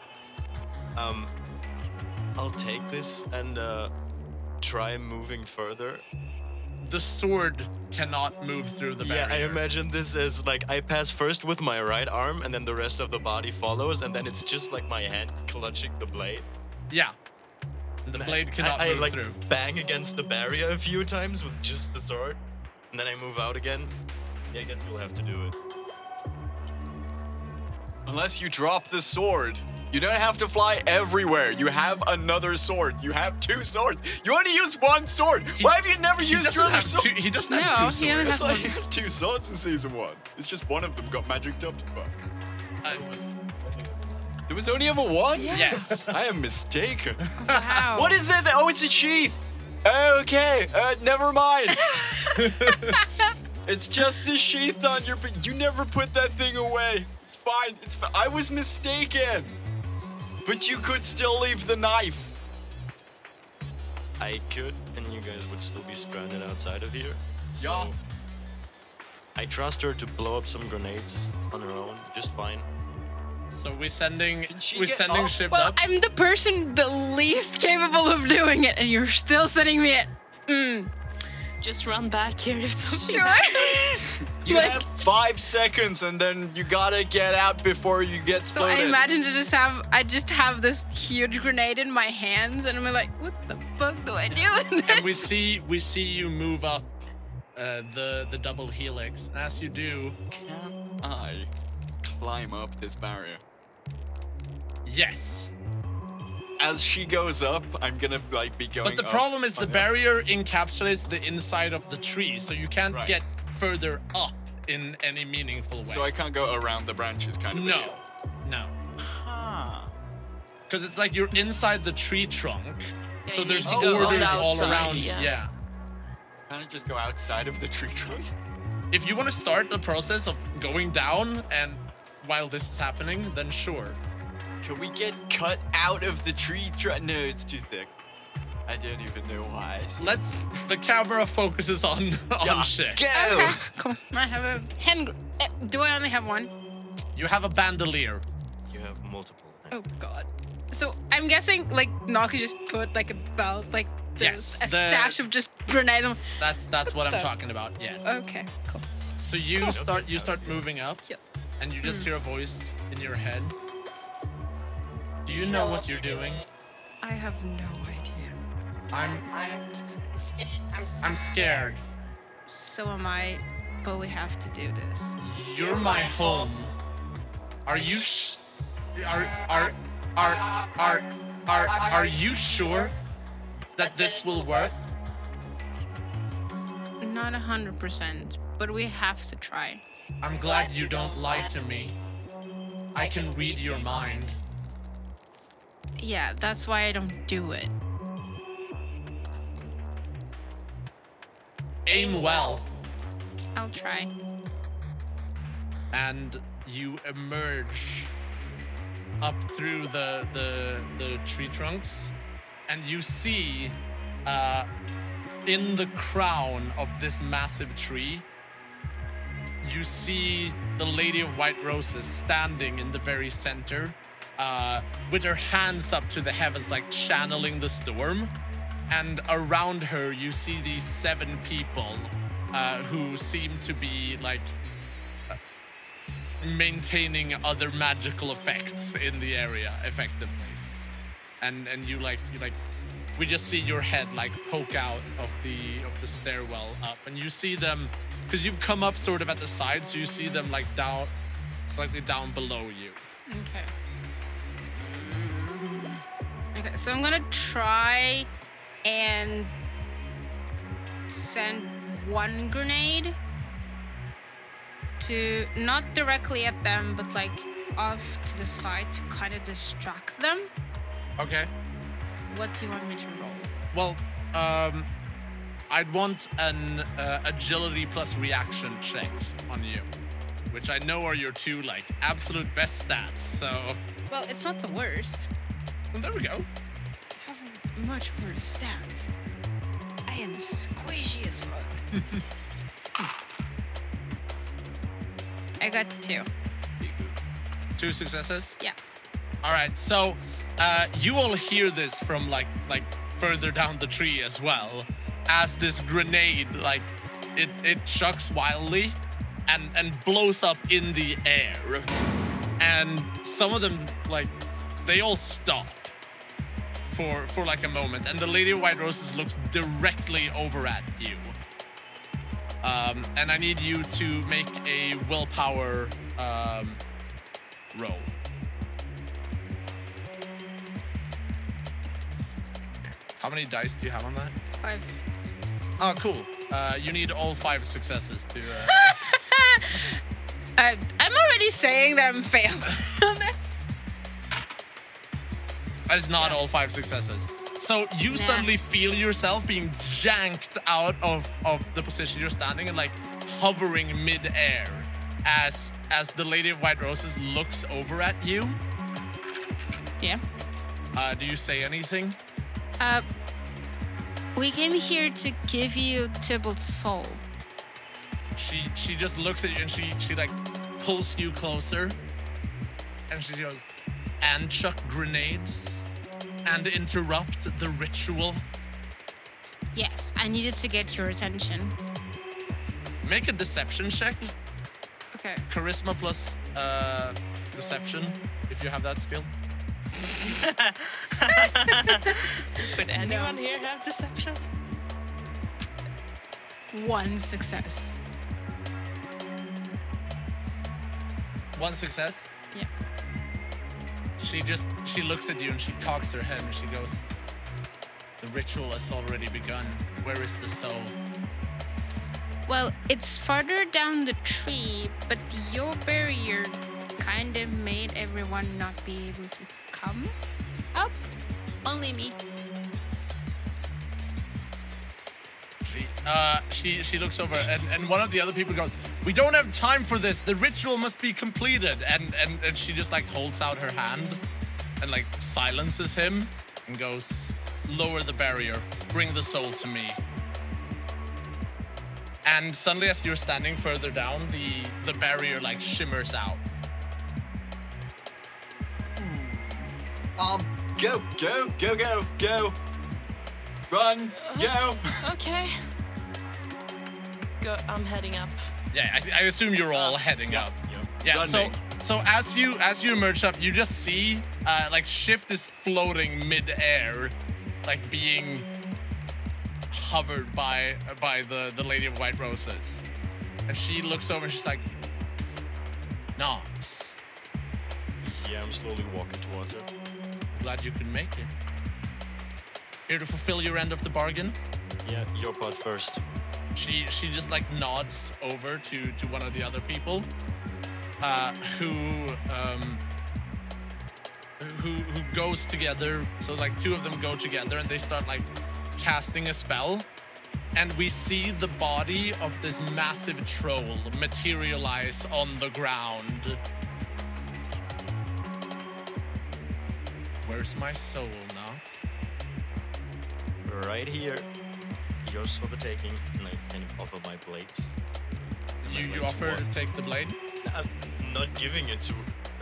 [0.97, 1.27] um,
[2.39, 3.91] I'll take this and uh,
[4.63, 6.01] try moving further.
[6.91, 7.57] The sword
[7.91, 9.27] cannot move through the barrier.
[9.29, 12.65] Yeah, I imagine this as like I pass first with my right arm, and then
[12.65, 16.07] the rest of the body follows, and then it's just like my hand clutching the
[16.07, 16.43] blade.
[16.91, 17.11] Yeah.
[18.07, 19.33] The And I- blade cannot I, I, move like through.
[19.49, 22.37] bang against the barrier a few times with just the sword,
[22.93, 23.89] and then I move out again.
[24.55, 25.55] Yeah, I guess you'll have to do it.
[28.07, 29.59] Unless you drop the sword.
[29.97, 31.53] You don't have to fly everywhere.
[31.53, 32.97] You have another sword.
[33.03, 34.03] You have two swords.
[34.27, 35.49] You only use one sword.
[35.63, 37.03] Why have you never used doesn't your other sword?
[37.03, 37.15] two.
[37.15, 38.41] He doesn't No, have two he only swords.
[38.53, 40.15] It's like you had two swords in season one.
[40.37, 42.11] It's just one of them got magic up to fuck.
[42.85, 42.95] Uh,
[44.49, 45.41] There was only ever one?
[45.41, 46.07] yes.
[46.11, 47.17] I am mistaken.
[47.49, 47.97] Wow.
[47.99, 48.47] What is that?
[48.55, 49.35] Oh, it's a sheath.
[50.21, 51.69] Okay, uh, never mind.
[53.67, 55.17] it's just the sheath on your.
[55.17, 57.07] p- You never put that thing away.
[57.23, 57.79] It's fine.
[57.83, 57.95] It's.
[57.95, 59.43] Fi- I was mistaken.
[60.47, 62.33] But you could still leave the knife.
[64.21, 67.15] I could, and you guys would still be stranded outside of here.
[67.53, 67.93] So Yeah.
[69.37, 72.61] I trust her to blow up some grenades on her own, just fine.
[73.51, 75.29] So we're sending Can we're get sending up?
[75.31, 75.75] shift Well, up.
[75.79, 80.07] I'm the person the least capable of doing it, and you're still sending me it.
[80.49, 80.89] Mm.
[81.61, 83.25] Just run back here if something Sure.
[84.47, 84.51] happens.
[84.51, 88.61] You Like- have five seconds, and then you gotta get out before you get So
[88.61, 88.81] spotted.
[88.81, 92.77] I imagine to just have I just have this huge grenade in my hands, and
[92.79, 94.43] I'm like, what the fuck do I do?
[94.71, 96.83] with and we see we see you move up
[97.57, 99.29] uh, the the double helix.
[99.29, 101.47] And as you do, Can I
[102.21, 103.37] climb up this barrier?
[104.87, 105.51] yes.
[106.59, 108.89] As she goes up, I'm gonna like be going.
[108.89, 112.67] But the up problem is the barrier encapsulates the inside of the tree, so you
[112.67, 113.07] can't Right.
[113.07, 113.23] get
[113.57, 114.33] further up
[114.69, 115.85] in any meaningful way.
[115.85, 117.65] So I can't go around the branches, kind of.
[117.65, 117.99] no, deal.
[118.51, 118.67] no,
[118.99, 119.83] Huh.
[120.65, 122.65] because it's like you're inside the tree trunk.
[123.27, 124.97] Yeah, so there's need to go on borders all around.
[124.97, 125.21] yeah.
[125.21, 125.49] yeah.
[126.49, 128.25] Can't I just go outside of the tree trunk?
[128.93, 131.75] If you want to start the process of going down and
[132.27, 133.93] while this is happening, then sure.
[134.63, 137.03] Can we get cut out of the tree trunk?
[137.05, 137.89] No, it's too thick.
[138.69, 139.81] I don't even know why.
[139.83, 140.45] I said- Let's.
[140.69, 141.99] The camera focuses on
[142.41, 142.97] on Yeah, shit.
[142.99, 143.35] Go!
[143.39, 143.95] Okay, cool.
[144.15, 145.07] I have a hand.
[145.07, 146.49] gr- eh, Do I only have one?
[147.17, 148.21] You have a bandolier.
[148.73, 149.47] You have multiple.
[149.73, 150.27] Oh god.
[150.73, 153.87] So I'm guessing like Naki just put like a belt, like
[154.19, 156.05] Yes, this, a the- sash of just grenade.
[156.41, 157.73] That's that's what I'm the- talking about.
[157.81, 158.07] Yes.
[158.07, 158.81] Okay, cool.
[159.17, 161.21] So you start you start moving up, Yep.
[161.61, 163.43] and you just hear a voice in your head.
[165.27, 166.33] Do you know what you're doing?
[167.03, 167.96] I have no idea.
[168.93, 170.49] I'm I'm, scared.
[170.73, 171.75] I'm, I'm scared.
[172.47, 173.39] So am I,
[173.85, 175.15] but we have to do this.
[175.57, 176.53] You're my home.
[177.67, 178.37] Are you sh-
[179.07, 179.73] are are
[180.17, 181.03] are are
[181.49, 182.91] are are you sure
[183.77, 184.73] that this will work?
[187.03, 189.83] Not a hundred percent, but we have to try.
[190.23, 191.91] I'm glad you don't lie to me.
[192.95, 194.25] I can read your mind.
[195.99, 197.69] Yeah, that's why I don't do it.
[201.97, 202.61] Aim well.
[203.57, 204.07] I'll try.
[205.95, 208.05] and you emerge
[209.23, 212.13] up through the the, the tree trunks
[212.69, 213.71] and you see
[214.27, 214.67] uh,
[215.47, 218.21] in the crown of this massive tree
[219.71, 223.95] you see the lady of white roses standing in the very center
[224.39, 228.29] uh, with her hands up to the heavens like channeling the storm
[228.91, 231.95] and around her you see these seven people
[232.53, 234.41] uh, who seem to be like
[236.57, 240.53] maintaining other magical effects in the area effectively.
[241.43, 242.53] And and you like you like
[243.19, 247.17] we just see your head like poke out of the of the stairwell up and
[247.17, 247.89] you see them
[248.25, 251.07] because you've come up sort of at the side so you see them like down
[251.67, 252.91] slightly down below you
[253.31, 253.65] Okay.
[256.59, 258.25] Okay, so I'm gonna try
[258.87, 259.45] and
[261.09, 261.63] send
[262.09, 263.15] one grenade
[265.01, 267.33] to not directly at them, but like
[267.77, 270.39] off to the side to kind of distract them.
[271.21, 271.45] okay
[272.37, 273.31] What do you want me to roll?
[273.75, 273.97] well
[274.35, 274.85] um
[275.71, 279.11] i'd want an uh, agility plus reaction check
[279.51, 279.81] on you
[280.53, 283.51] which i know are your two like absolute best stats so
[284.11, 285.29] Well, it's not the worst.
[285.93, 286.43] well, there we go
[287.85, 289.11] much worse stats.
[290.07, 291.67] I am squishy as fuck.
[295.61, 296.21] I got two.
[297.77, 298.73] two successes Yeah.
[299.45, 300.17] All right, so
[300.59, 302.83] uh, you all hear this from like like
[303.19, 304.83] further down the tree as well,
[305.29, 306.83] as this grenade like
[307.37, 308.93] it it chucks wildly,
[309.49, 311.55] and and blows up in the air,
[312.61, 314.29] and some of them like
[314.87, 315.67] they all stop
[316.97, 320.83] for for like a moment, and the Lady of White Roses looks directly over at
[320.99, 321.17] you.
[322.65, 326.75] Um, and I need you to make a willpower um,
[327.79, 327.99] roll.
[333.21, 334.31] How many dice do you have on that?
[334.63, 334.81] Five.
[335.81, 336.17] Oh, cool.
[336.51, 338.41] Uh, you need all five successes to.
[338.41, 338.67] Uh,
[340.59, 342.63] I, I'm already saying that I'm failing
[343.05, 343.46] on this.
[345.89, 347.27] That is not all five successes.
[347.59, 348.17] So you Nah.
[348.17, 352.93] suddenly feel yourself being janked out of, of the position you're standing and like
[353.41, 354.67] hovering mid-air
[355.25, 358.49] as as the Lady of White Roses looks over at you.
[360.01, 360.19] Yeah.
[360.97, 362.15] Uh, do you say anything?
[362.81, 363.01] Uh,
[364.37, 367.07] we came here to give you Tybalt's soul.
[368.37, 370.31] She she just looks at you and she she like
[370.81, 371.91] pulls you closer,
[373.11, 373.57] and she goes,
[374.23, 375.76] and chuck grenades,
[376.47, 378.35] and interrupt the ritual.
[379.75, 381.69] Yes, I needed to get your attention.
[383.09, 384.17] Make a deception check,
[385.17, 385.35] Okay.
[385.51, 387.13] charisma plus uh,
[387.55, 388.05] deception,
[388.51, 389.23] if you have that skill.
[392.79, 394.35] Would anyone here have deception?
[396.87, 397.99] One success.
[401.59, 402.25] One success.
[402.55, 402.65] Yeah.
[404.19, 407.03] She just she looks at you and she cocks her head and she goes,
[408.21, 409.67] "The ritual has already begun.
[410.05, 410.83] Where is the soul?"
[412.49, 415.19] Well, it's farther down the tree, but
[415.53, 416.45] your barrier
[416.99, 420.05] kind of made everyone not be able to come
[420.75, 420.91] up.
[421.65, 422.13] Only me.
[425.77, 428.71] She, uh, she she looks over and, and one of the other people goes,
[429.05, 430.21] "We don't have time for this.
[430.21, 434.19] The ritual must be completed." And and and she just like holds out her hand
[434.83, 436.29] and like silences him
[436.67, 437.33] and goes,
[437.69, 438.57] "Lower the barrier.
[438.89, 439.91] Bring the soul to me."
[442.27, 444.51] And suddenly, as you're standing further down, the
[444.91, 446.39] the barrier like shimmers out.
[450.19, 450.41] Um,
[450.81, 452.53] go, go, go, go, go.
[453.71, 454.11] Run,
[454.41, 454.77] go.
[455.13, 455.49] Okay.
[457.47, 457.57] Go.
[457.69, 458.29] I'm heading up.
[458.75, 460.51] Yeah, I, I assume you're all heading up.
[460.73, 460.87] Yep.
[461.05, 461.53] Yeah, so Running.
[461.79, 466.29] so as you as you emerge up, you just see uh, like shift is floating
[466.29, 467.09] mid-air,
[467.65, 468.43] like being
[469.71, 472.83] hovered by by the the lady of white roses,
[473.47, 474.59] and she looks over and she's like,
[476.19, 476.97] "Nox,
[478.29, 479.61] Yeah, I'm slowly walking towards her.
[480.43, 481.27] glad you could make it.
[482.89, 484.33] Here to fulfill your end of the bargain."
[484.91, 486.01] Yeah, your part first.
[486.57, 490.03] She she just like nods over to to one of the other people
[491.03, 492.79] uh who um
[494.59, 496.07] who who goes together.
[496.19, 498.23] So like two of them go together and they start like
[498.79, 499.83] casting a spell.
[500.57, 506.39] And we see the body of this massive troll materialize on the ground.
[510.27, 511.61] Where's my soul now
[513.67, 514.17] Right here.
[515.17, 515.93] Yours for the taking.
[516.19, 517.71] And I kind of offer my blades.
[518.71, 519.39] you you offer what?
[519.39, 520.15] to take the blade
[520.55, 520.69] I'm
[521.15, 521.95] not giving it to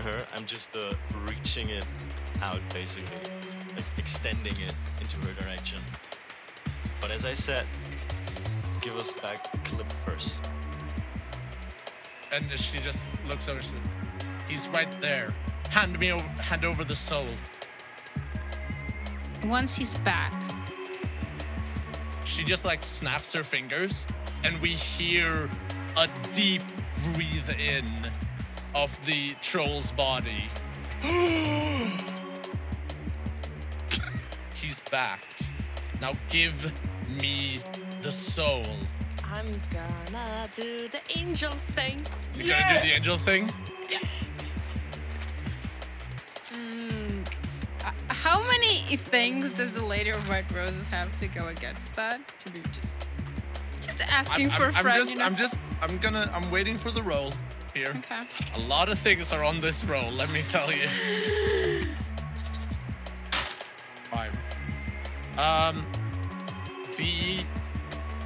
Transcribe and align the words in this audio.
her. 0.03 0.27
I'm 0.35 0.45
just 0.45 0.77
uh, 0.77 0.93
reaching 1.29 1.69
it 1.71 1.87
out, 2.43 2.59
basically, 2.71 3.31
like 3.77 3.85
extending 3.97 4.55
it 4.55 4.75
into 5.01 5.17
her 5.19 5.33
direction. 5.41 5.81
But 7.01 7.13
as 7.13 7.25
I 7.25 7.33
said, 7.33 7.65
give 8.81 8.97
us 8.97 9.13
back 9.13 9.53
the 9.53 9.59
clip 9.59 9.93
first. 10.05 10.41
and 12.33 12.45
she 12.59 12.79
just 12.79 13.07
looks 13.29 13.49
over. 13.49 13.61
She 13.61 13.69
says, 13.69 13.81
He's 14.49 14.69
right 14.71 15.01
there. 15.01 15.33
Hand 15.71 15.97
me 16.01 16.11
over. 16.11 16.27
Hand 16.43 16.65
over 16.65 16.83
the 16.83 16.97
soul. 16.97 17.29
Once 19.45 19.77
he's 19.77 19.95
back, 20.01 20.44
She 22.35 22.43
just 22.43 22.65
like 22.65 22.83
snaps 22.83 23.33
her 23.35 23.45
fingers, 23.45 24.09
and 24.43 24.61
we 24.61 24.71
hear 24.71 25.49
a 25.97 26.09
deep 26.33 26.63
breathe 27.13 27.49
in 27.61 27.89
of 28.75 28.91
the 29.07 29.37
troll's 29.41 29.93
body. 29.93 30.51
He's 34.53 34.81
back. 34.91 35.29
Now 36.01 36.15
give 36.29 36.73
me 37.09 37.61
the 38.03 38.11
soul. 38.11 38.65
I'm 39.23 39.47
gonna 39.71 40.49
do 40.57 40.89
the 40.89 41.03
angel 41.17 41.53
thing. 41.53 42.05
You 42.35 42.49
gonna 42.49 42.81
do 42.81 42.89
the 42.89 42.95
angel 42.97 43.17
thing? 43.17 43.49
How 48.35 48.43
many 48.49 48.97
things 48.97 49.53
does 49.53 49.73
the 49.73 49.85
Lady 49.85 50.11
of 50.11 50.29
White 50.29 50.53
Roses 50.53 50.89
have 50.89 51.15
to 51.17 51.29
go 51.29 51.47
against 51.47 51.95
that? 51.95 52.21
To 52.41 52.51
be 52.53 52.61
just, 52.73 53.09
just 53.81 54.01
asking 54.01 54.47
I'm, 54.47 54.53
for 54.53 54.63
a 54.65 54.67
I'm- 54.67 54.75
I'm 54.77 54.83
friend. 54.83 54.99
just, 54.99 55.11
you 55.13 55.19
know? 55.19 55.25
I'm 55.25 55.37
just, 55.37 55.57
I'm 55.81 55.99
gonna, 55.99 56.29
I'm 56.35 56.51
waiting 56.51 56.77
for 56.77 56.91
the 56.91 57.01
roll 57.01 57.33
here. 57.75 57.95
Okay. 57.99 58.23
A 58.57 58.59
lot 58.59 58.89
of 58.89 58.99
things 58.99 59.33
are 59.33 59.45
on 59.45 59.61
this 59.61 59.85
roll, 59.85 60.11
let 60.11 60.33
me 60.33 60.43
tell 60.49 60.73
you. 60.73 60.89
Five. 64.11 64.37
Um, 65.39 65.87
the 66.97 67.45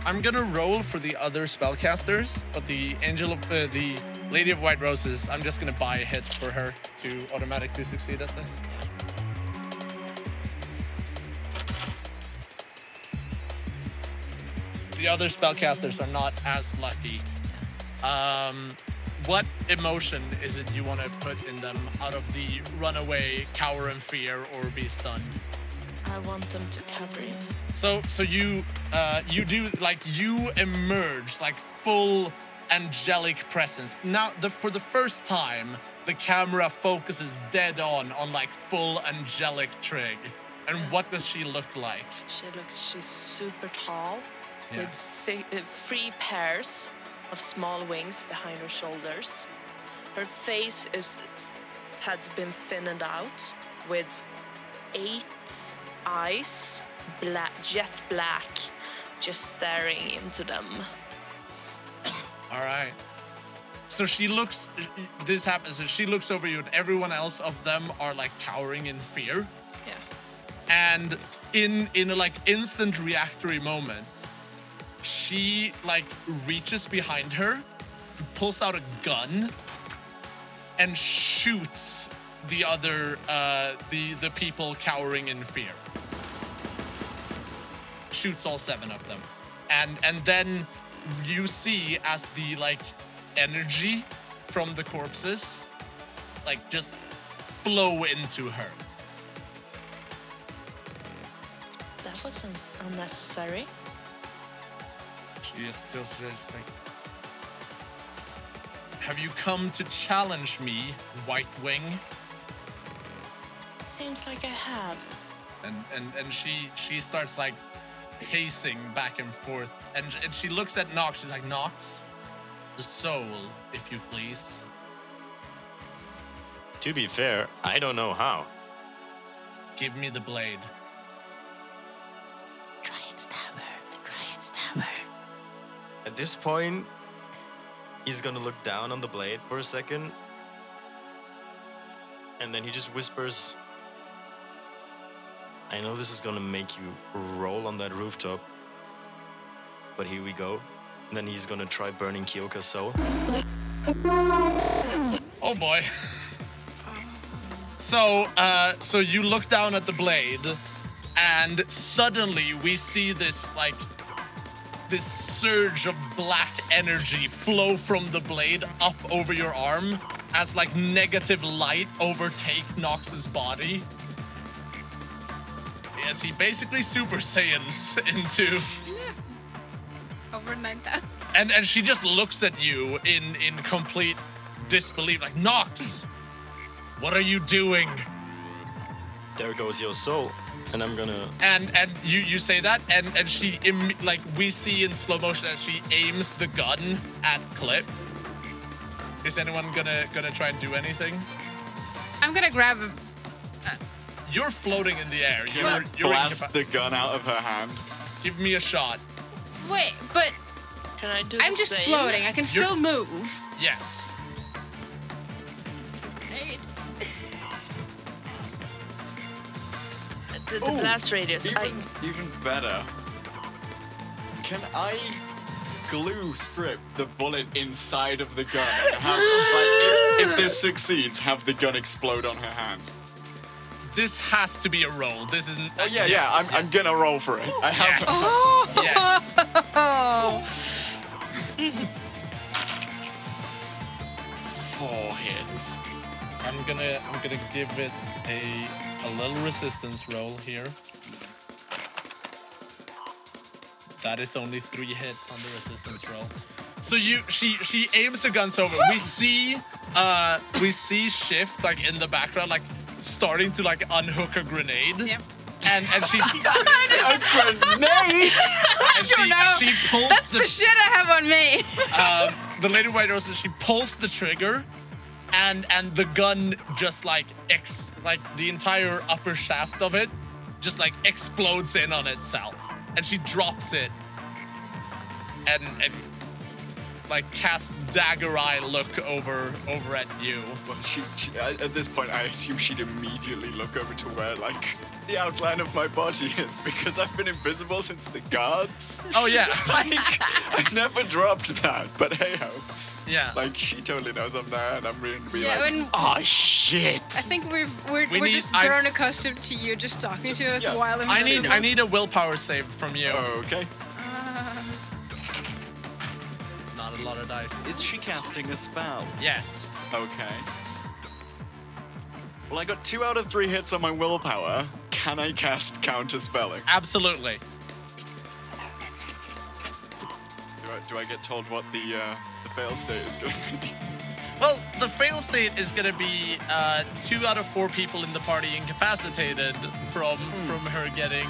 I'm 0.07 0.23
gonna 0.23 0.43
roll 0.43 0.83
for 0.83 0.99
the 0.99 1.17
other 1.17 1.43
spellcasters, 1.45 2.45
but 2.55 2.67
the 2.67 2.97
Angel 3.03 3.33
of 3.33 3.43
uh, 3.53 3.67
the 3.67 3.95
Lady 4.31 4.53
of 4.53 4.63
White 4.63 4.81
Roses, 4.81 5.29
I'm 5.29 5.43
just 5.43 5.61
gonna 5.61 5.73
buy 5.73 5.99
hits 5.99 6.33
for 6.33 6.51
her 6.51 6.73
to 7.03 7.27
automatically 7.35 7.85
succeed 7.85 8.23
at 8.23 8.31
this. 8.31 8.57
The 14.99 15.07
other 15.07 15.27
spellcasters 15.27 16.03
are 16.03 16.11
not 16.11 16.35
as 16.45 16.77
lucky. 16.81 17.21
Um, 18.03 18.71
what 19.27 19.47
emotion 19.69 20.23
is 20.43 20.57
it 20.57 20.75
you 20.75 20.83
want 20.83 21.01
to 21.01 21.09
put 21.21 21.45
in 21.45 21.55
them 21.57 21.79
out 22.01 22.17
of 22.17 22.31
the 22.33 22.61
runaway, 22.81 23.47
cower 23.55 23.91
in 23.91 24.01
fear, 24.01 24.43
or 24.57 24.65
be 24.71 24.89
stunned? 24.89 25.23
I 26.05 26.19
want 26.19 26.51
them 26.51 26.69
to 26.69 26.83
cover 26.93 27.21
him. 27.21 27.37
So, 27.75 28.03
so 28.09 28.25
you, 28.25 28.65
uh, 28.93 29.23
you 29.29 29.45
do 29.45 29.69
like 29.81 30.01
you 30.05 30.51
emerge 30.57 31.41
like 31.41 31.61
full 31.61 32.33
angelic 32.71 33.49
presence. 33.51 33.95
Now, 34.03 34.33
the 34.41 34.51
for 34.51 34.69
the 34.69 34.81
first 34.81 35.25
time, 35.25 35.77
the 36.07 36.15
camera 36.15 36.69
focuses 36.69 37.37
dead 37.53 37.79
on 37.79 38.11
on 38.13 38.33
like 38.33 38.51
full 38.51 39.01
angelic 39.03 39.71
Trig. 39.81 40.19
And 40.67 40.77
what 40.91 41.09
does 41.13 41.25
she 41.25 41.45
look 41.45 41.77
like? 41.77 42.05
She 42.27 42.47
looks, 42.57 42.77
she's 42.77 43.05
super 43.05 43.69
tall 43.69 44.19
Yeah. 44.73 44.79
with 44.79 44.95
si- 44.95 45.45
uh, 45.53 45.59
three 45.87 46.11
pairs 46.19 46.91
of 47.33 47.39
small 47.41 47.85
wings 47.87 48.23
behind 48.29 48.59
her 48.61 48.69
shoulders. 48.69 49.47
Her 50.15 50.25
face 50.25 50.89
is 50.93 51.19
has 52.03 52.29
been 52.31 52.51
thinned 52.51 53.03
out 53.03 53.55
with 53.89 54.23
eight 54.95 55.25
eyes, 56.07 56.83
black, 57.21 57.53
jet 57.63 58.03
black, 58.09 58.49
just 59.21 59.41
staring 59.57 60.11
into 60.13 60.45
them. 60.45 60.65
All 62.53 62.61
right. 62.61 62.93
So 63.89 64.07
she 64.07 64.29
looks. 64.29 64.69
This 65.25 65.45
happens. 65.45 65.81
and 65.81 65.89
She 65.89 66.07
looks 66.07 66.31
over 66.31 66.47
you, 66.47 66.59
and 66.59 66.69
everyone 66.73 67.13
else 67.13 67.41
of 67.41 67.63
them 67.65 67.91
are 68.01 68.15
like 68.15 68.31
cowering 68.39 68.87
in 68.87 68.99
fear. 68.99 69.47
Yeah. 69.87 69.95
and 70.69 71.17
in 71.55 71.89
in 71.95 72.11
a 72.11 72.15
like 72.15 72.35
instant 72.47 72.99
reactory 73.01 73.59
moment 73.59 74.07
she 75.03 75.73
like 75.85 76.05
reaches 76.47 76.87
behind 76.87 77.33
her 77.33 77.63
pulls 78.35 78.63
out 78.63 78.75
a 78.75 78.83
gun 79.03 79.51
and 80.79 80.97
shoots 80.97 82.09
the 82.49 82.65
other 82.65 83.19
uh 83.29 83.73
the 83.91 84.15
the 84.15 84.31
people 84.31 84.75
cowering 84.77 85.29
in 85.29 85.43
fear. 85.43 85.73
Shoots 88.11 88.47
all 88.47 88.59
seven 88.59 88.91
of 88.91 89.07
them. 89.09 89.21
And 89.71 89.99
and 90.03 90.25
then 90.25 90.67
you 91.25 91.47
see 91.47 91.99
as 92.05 92.27
the 92.29 92.57
like 92.57 92.81
energy 93.37 94.05
from 94.47 94.75
the 94.75 94.85
corpses 94.85 95.61
like 96.47 96.71
just 96.71 96.91
flow 97.63 98.05
into 98.05 98.45
her. 98.49 98.71
That 102.05 102.25
was 102.25 102.43
un- 102.45 102.87
unnecessary. 102.87 103.67
She 105.59 105.65
is 105.65 105.77
still 105.91 106.05
says 106.05 106.47
like 106.55 106.65
Have 109.01 109.19
you 109.19 109.29
come 109.31 109.71
to 109.73 109.85
challenge 109.85 110.61
me, 110.61 110.95
White 111.27 111.49
Wing? 111.65 111.83
It 113.81 113.89
seems 113.89 114.25
like 114.27 114.45
I 114.45 114.49
have. 114.49 114.97
And 115.65 115.75
and 115.93 116.13
and 116.17 116.33
she 116.33 116.71
she 116.77 117.01
starts 117.01 117.39
like 117.39 117.55
pacing 118.21 118.79
back 118.95 119.19
and 119.19 119.33
forth 119.35 119.73
and 119.97 120.07
and 120.23 120.33
she 120.33 120.49
looks 120.49 120.77
at 120.77 120.95
Nox, 120.95 121.21
she's 121.21 121.31
like, 121.31 121.45
Nox, 121.47 122.05
the 122.77 122.83
soul, 122.83 123.27
if 123.73 123.91
you 123.91 123.99
please. 124.13 124.65
To 126.81 126.93
be 126.95 127.07
fair, 127.07 127.49
I 127.65 127.81
don't 127.81 127.97
know 127.97 128.13
how. 128.13 128.47
Give 129.77 129.97
me 129.97 130.09
the 130.11 130.21
blade. 130.21 130.61
Try 132.85 132.99
and 133.11 133.19
stab 133.19 133.55
her. 133.57 133.68
This 136.19 136.35
point, 136.35 136.85
he's 138.05 138.21
gonna 138.21 138.41
look 138.41 138.61
down 138.65 138.91
on 138.91 139.01
the 139.01 139.07
blade 139.07 139.39
for 139.49 139.61
a 139.61 139.63
second. 139.63 140.11
And 142.41 142.53
then 142.53 142.65
he 142.65 142.71
just 142.73 142.93
whispers, 142.93 143.55
I 145.71 145.81
know 145.81 145.95
this 145.95 146.13
is 146.13 146.21
gonna 146.21 146.41
make 146.41 146.77
you 146.77 146.93
roll 147.37 147.69
on 147.69 147.79
that 147.79 147.95
rooftop. 147.95 148.41
But 149.97 150.09
here 150.09 150.25
we 150.25 150.33
go. 150.33 150.61
And 151.09 151.17
then 151.17 151.25
he's 151.25 151.47
gonna 151.47 151.67
try 151.67 151.93
burning 151.93 152.25
Kyoka's 152.25 152.67
soul. 152.67 152.93
Oh 155.41 155.55
boy. 155.55 155.85
so, 157.79 158.27
uh, 158.37 158.73
so 158.81 158.99
you 158.99 159.23
look 159.23 159.49
down 159.49 159.77
at 159.77 159.87
the 159.87 159.93
blade, 159.93 160.41
and 161.17 161.65
suddenly 161.71 162.55
we 162.55 162.75
see 162.75 163.13
this 163.13 163.55
like 163.55 163.77
this 164.89 165.05
surge 165.05 165.87
of 165.87 165.95
black 166.17 166.51
energy 166.73 167.27
flow 167.29 167.77
from 167.77 168.07
the 168.11 168.21
blade 168.21 168.65
up 168.81 168.97
over 169.13 169.33
your 169.33 169.55
arm 169.55 169.99
as 170.35 170.55
like 170.57 170.75
negative 170.77 171.43
light 171.45 171.89
overtake 172.01 172.65
Nox's 172.77 173.27
body. 173.27 173.83
Yes, 175.99 176.23
he 176.23 176.33
basically 176.33 176.83
Super 176.83 177.17
Saiyans 177.17 177.99
into 178.15 178.61
Over 180.33 180.55
9,000. 180.55 181.07
and 181.37 181.53
and 181.53 181.67
she 181.67 181.83
just 181.83 182.05
looks 182.05 182.43
at 182.43 182.63
you 182.63 182.99
in 183.05 183.37
in 183.37 183.57
complete 183.59 184.17
disbelief 184.69 185.21
like 185.21 185.37
Nox 185.37 186.05
what 187.01 187.15
are 187.15 187.21
you 187.23 187.41
doing 187.41 187.89
There 189.39 189.55
goes 189.55 189.81
your 189.81 189.95
soul. 189.95 190.31
And 190.73 190.83
I'm 190.83 190.95
gonna 190.97 191.29
and 191.41 191.75
and 191.77 191.91
you 192.05 192.21
you 192.21 192.39
say 192.39 192.61
that 192.61 192.81
and 192.91 193.07
and 193.17 193.29
she 193.29 193.59
Im- 193.65 193.93
like 194.03 194.21
we 194.37 194.51
see 194.51 194.85
in 194.85 194.93
slow 194.93 195.19
motion 195.19 195.49
as 195.49 195.63
she 195.63 195.81
aims 195.91 196.33
the 196.33 196.47
gun 196.49 196.79
at 197.25 197.41
clip 197.55 197.85
is 199.25 199.39
anyone 199.39 199.65
gonna 199.73 200.05
gonna 200.15 200.31
try 200.31 200.49
and 200.51 200.61
do 200.61 200.75
anything 200.75 201.19
I'm 202.23 202.35
gonna 202.35 202.51
grab 202.51 202.79
a. 202.79 202.91
you're 204.31 204.51
floating 204.51 204.97
in 204.99 205.09
the 205.11 205.25
air 205.25 205.45
Can 205.47 205.61
you're, 205.61 205.69
I 205.69 205.85
you're 205.97 206.09
blast 206.11 206.43
incapa- 206.45 206.53
the 206.53 206.65
gun 206.65 206.93
out 206.95 207.15
of 207.15 207.23
her 207.27 207.41
hand? 207.41 207.71
give 208.23 208.39
me 208.39 208.55
a 208.55 208.61
shot 208.61 208.99
Wait, 209.71 209.93
but 210.15 210.33
Can 210.99 211.11
I 211.11 211.23
do 211.23 211.39
I'm 211.41 211.53
the 211.53 211.59
just 211.59 211.73
same? 211.73 211.85
floating. 211.85 212.23
I 212.25 212.33
can 212.33 212.45
You're- 212.53 212.65
still 212.67 212.77
move. 212.77 213.09
yes 213.61 214.08
The, 220.51 220.59
the 220.61 220.67
Ooh, 220.71 220.81
blast 220.81 221.13
radius. 221.13 221.47
I, 221.57 221.67
Even, 221.67 221.83
even 222.03 222.31
better. 222.43 222.85
Can 224.43 224.61
I 224.75 224.99
glue 225.91 226.35
strip 226.35 226.79
the 226.97 227.07
bullet 227.07 227.47
inside 227.55 228.21
of 228.21 228.35
the 228.37 228.45
gun 228.45 228.67
and 228.87 228.95
have, 229.03 229.19
like, 229.19 230.21
if, 230.21 230.31
if 230.33 230.37
this 230.37 230.59
succeeds, 230.59 231.19
have 231.19 231.45
the 231.45 231.55
gun 231.55 231.77
explode 231.77 232.25
on 232.27 232.37
her 232.37 232.51
hand? 232.51 232.81
this 233.95 234.17
has 234.31 234.55
to 234.55 234.69
be 234.69 234.85
a 234.85 234.91
roll 234.93 235.27
this 235.27 235.49
isn't 235.49 235.71
uh, 235.73 235.81
Oh 235.83 235.87
yeah, 235.91 236.07
yeah. 236.07 236.29
I'm, 236.31 236.47
I'm 236.53 236.71
gonna 236.71 236.95
roll 236.95 237.19
for 237.19 237.41
it. 237.41 237.51
I 237.65 237.71
have. 237.73 238.01
yes. 238.77 239.35
yes 239.37 239.69
Oh. 239.75 240.41
Four 244.47 245.15
hits. 245.17 245.79
I'm 246.45 246.63
gonna 246.65 247.01
I'm 247.13 247.21
gonna 247.23 247.41
give 247.53 247.69
it 247.79 247.91
a 248.29 248.69
a 249.05 249.11
little 249.17 249.37
resistance 249.45 250.09
roll 250.13 250.37
here. 250.39 250.65
That 254.03 254.21
is 254.21 254.37
only 254.37 254.61
three 254.61 254.95
hits 254.95 255.31
on 255.31 255.37
the 255.39 255.51
resistance 255.55 256.09
roll. 256.11 256.25
So 256.81 256.97
you 256.97 257.19
she 257.29 257.55
she 257.55 257.89
aims 257.95 258.23
her 258.23 258.31
guns 258.31 258.59
over. 258.59 258.77
We 258.91 258.99
see 258.99 259.57
uh 259.97 260.39
we 260.61 260.71
see 260.71 261.09
shift 261.11 261.65
like 261.65 261.87
in 261.87 261.99
the 261.99 262.07
background 262.09 262.51
like 262.51 262.63
starting 262.99 263.51
to 263.53 263.63
like 263.63 263.85
unhook 263.91 264.37
a 264.37 264.43
grenade. 264.45 264.99
Yep. 264.99 265.23
And 265.71 265.85
and 265.95 266.05
she 266.07 266.19
A 266.99 267.19
grenade! 267.19 268.33
and 268.97 269.07
she, 269.07 269.29
know. 269.29 269.45
she 269.59 269.73
pulls 269.91 270.09
That's 270.09 270.31
the 270.31 270.39
the 270.39 270.47
shit 270.47 270.69
I 270.69 270.91
have 270.99 271.11
on 271.11 271.29
me. 271.29 271.63
um, 271.99 272.61
the 272.63 272.69
lady 272.69 272.89
white 272.89 273.11
roses 273.11 273.37
she 273.37 273.49
pulls 273.61 273.97
the 273.97 274.09
trigger 274.09 274.65
and 275.33 275.67
and 275.71 275.95
the 275.95 276.05
gun 276.07 276.55
just 276.77 277.05
like 277.05 277.27
ex 277.51 277.91
like 278.05 278.21
the 278.37 278.49
entire 278.49 279.03
upper 279.09 279.35
shaft 279.35 279.83
of 279.83 279.95
it 279.95 280.09
just 280.61 280.79
like 280.79 280.95
explodes 281.05 281.77
in 281.77 281.93
on 281.93 282.07
itself 282.07 282.55
and 282.97 283.05
she 283.05 283.19
drops 283.19 283.73
it 283.73 283.91
and 285.47 285.63
and 285.83 285.93
like 287.11 287.31
casts 287.31 287.71
dagger 287.93 288.37
eye 288.37 288.59
look 288.61 288.99
over 289.07 289.53
over 289.69 289.97
at 289.97 290.07
you 290.21 290.43
Well, 290.69 290.77
she, 290.83 291.01
she 291.17 291.31
at 291.39 291.61
at 291.63 291.73
this 291.73 291.89
point, 291.89 292.11
I 292.11 292.23
assume 292.23 292.59
she'd 292.59 292.81
immediately 292.81 293.49
look 293.53 293.77
over 293.79 293.95
to 293.95 294.09
where, 294.11 294.35
like, 294.37 294.77
the 295.07 295.17
outline 295.17 295.61
of 295.61 295.75
my 295.75 295.89
body 295.89 296.27
is 296.39 296.59
because 296.59 296.99
I've 296.99 297.15
been 297.17 297.29
invisible 297.29 297.81
since 297.81 298.11
the 298.11 298.21
guards. 298.29 299.01
oh 299.15 299.25
yeah 299.25 299.47
Like, 299.69 299.87
I 299.89 300.65
never 300.75 301.03
dropped 301.03 301.63
that, 301.63 301.87
but 301.97 302.13
hey 302.13 302.37
ho. 302.37 302.51
Yeah 303.09 303.33
Like, 303.35 303.57
she 303.57 303.77
totally 303.81 304.13
knows 304.13 304.35
I'm 304.35 304.47
there, 304.51 304.77
and 304.77 304.87
I'm 304.87 304.99
going 305.01 305.23
to 305.25 305.31
be 305.31 305.41
Yeah, 305.41 305.61
like, 305.61 305.73
and- 305.73 305.89
oh 305.95 306.19
shit. 306.21 307.01
I 307.03 307.23
think 307.23 307.51
we've 307.53 307.73
we're, 307.91 308.07
We 308.11 308.21
we're 308.21 308.27
need- 308.27 308.35
just 308.35 308.55
I- 308.55 308.67
grown 308.67 308.87
accustomed 308.87 309.43
to 309.45 309.55
you 309.55 309.75
just 309.77 310.01
talking 310.01 310.27
Just- 310.27 310.41
to 310.43 310.49
us 310.55 310.65
yeah. 310.65 310.75
while 310.75 311.01
i 311.07 311.23
need 311.23 311.47
i 311.47 311.59
need 311.59 311.79
a 311.79 311.87
willpower 311.87 312.37
save 312.37 312.67
from 312.67 312.95
you 312.97 313.11
Okay. 313.39 313.67
Uh, 313.99 314.63
it's 316.61 316.77
not 316.77 316.99
a 316.99 317.03
lot 317.03 317.19
of 317.19 317.29
dice 317.29 317.51
Is 317.67 317.83
she 317.83 317.99
casting 317.99 318.49
a 318.51 318.57
spell? 318.57 319.07
yes 319.21 319.69
Okay. 319.93 320.35
Well, 322.51 322.59
I 322.61 322.65
got 322.65 322.83
two 322.85 323.05
out 323.05 323.17
of 323.17 323.27
three 323.27 323.47
hits 323.47 323.73
on 323.75 323.81
my 323.83 323.91
willpower. 323.91 324.67
Can 324.91 325.19
I 325.19 325.33
cast 325.33 325.81
counter 325.83 326.19
spelling? 326.21 326.63
absolutely 326.67 327.39
Do 330.89 330.99
I, 330.99 331.05
get 331.05 331.23
told 331.23 331.49
what 331.51 331.65
the 331.73 331.97
uh, 331.97 332.15
the 332.45 332.51
fail 332.51 332.77
state 332.77 333.07
is 333.07 333.17
going 333.17 333.33
to 333.33 333.61
be? 333.61 333.73
Well, 334.41 334.61
the 334.79 334.89
fail 334.89 335.17
state 335.17 335.59
is 335.59 335.73
gonna 335.73 335.93
be 335.95 336.39
uh, 336.49 336.85
two 337.05 337.27
out 337.27 337.39
of 337.39 337.47
four 337.49 337.69
people 337.69 338.05
in 338.05 338.13
the 338.13 338.21
party 338.21 338.49
incapacitated 338.57 339.57
from 339.91 340.17
from 340.47 340.61
her 340.67 340.89
getting 340.95 341.27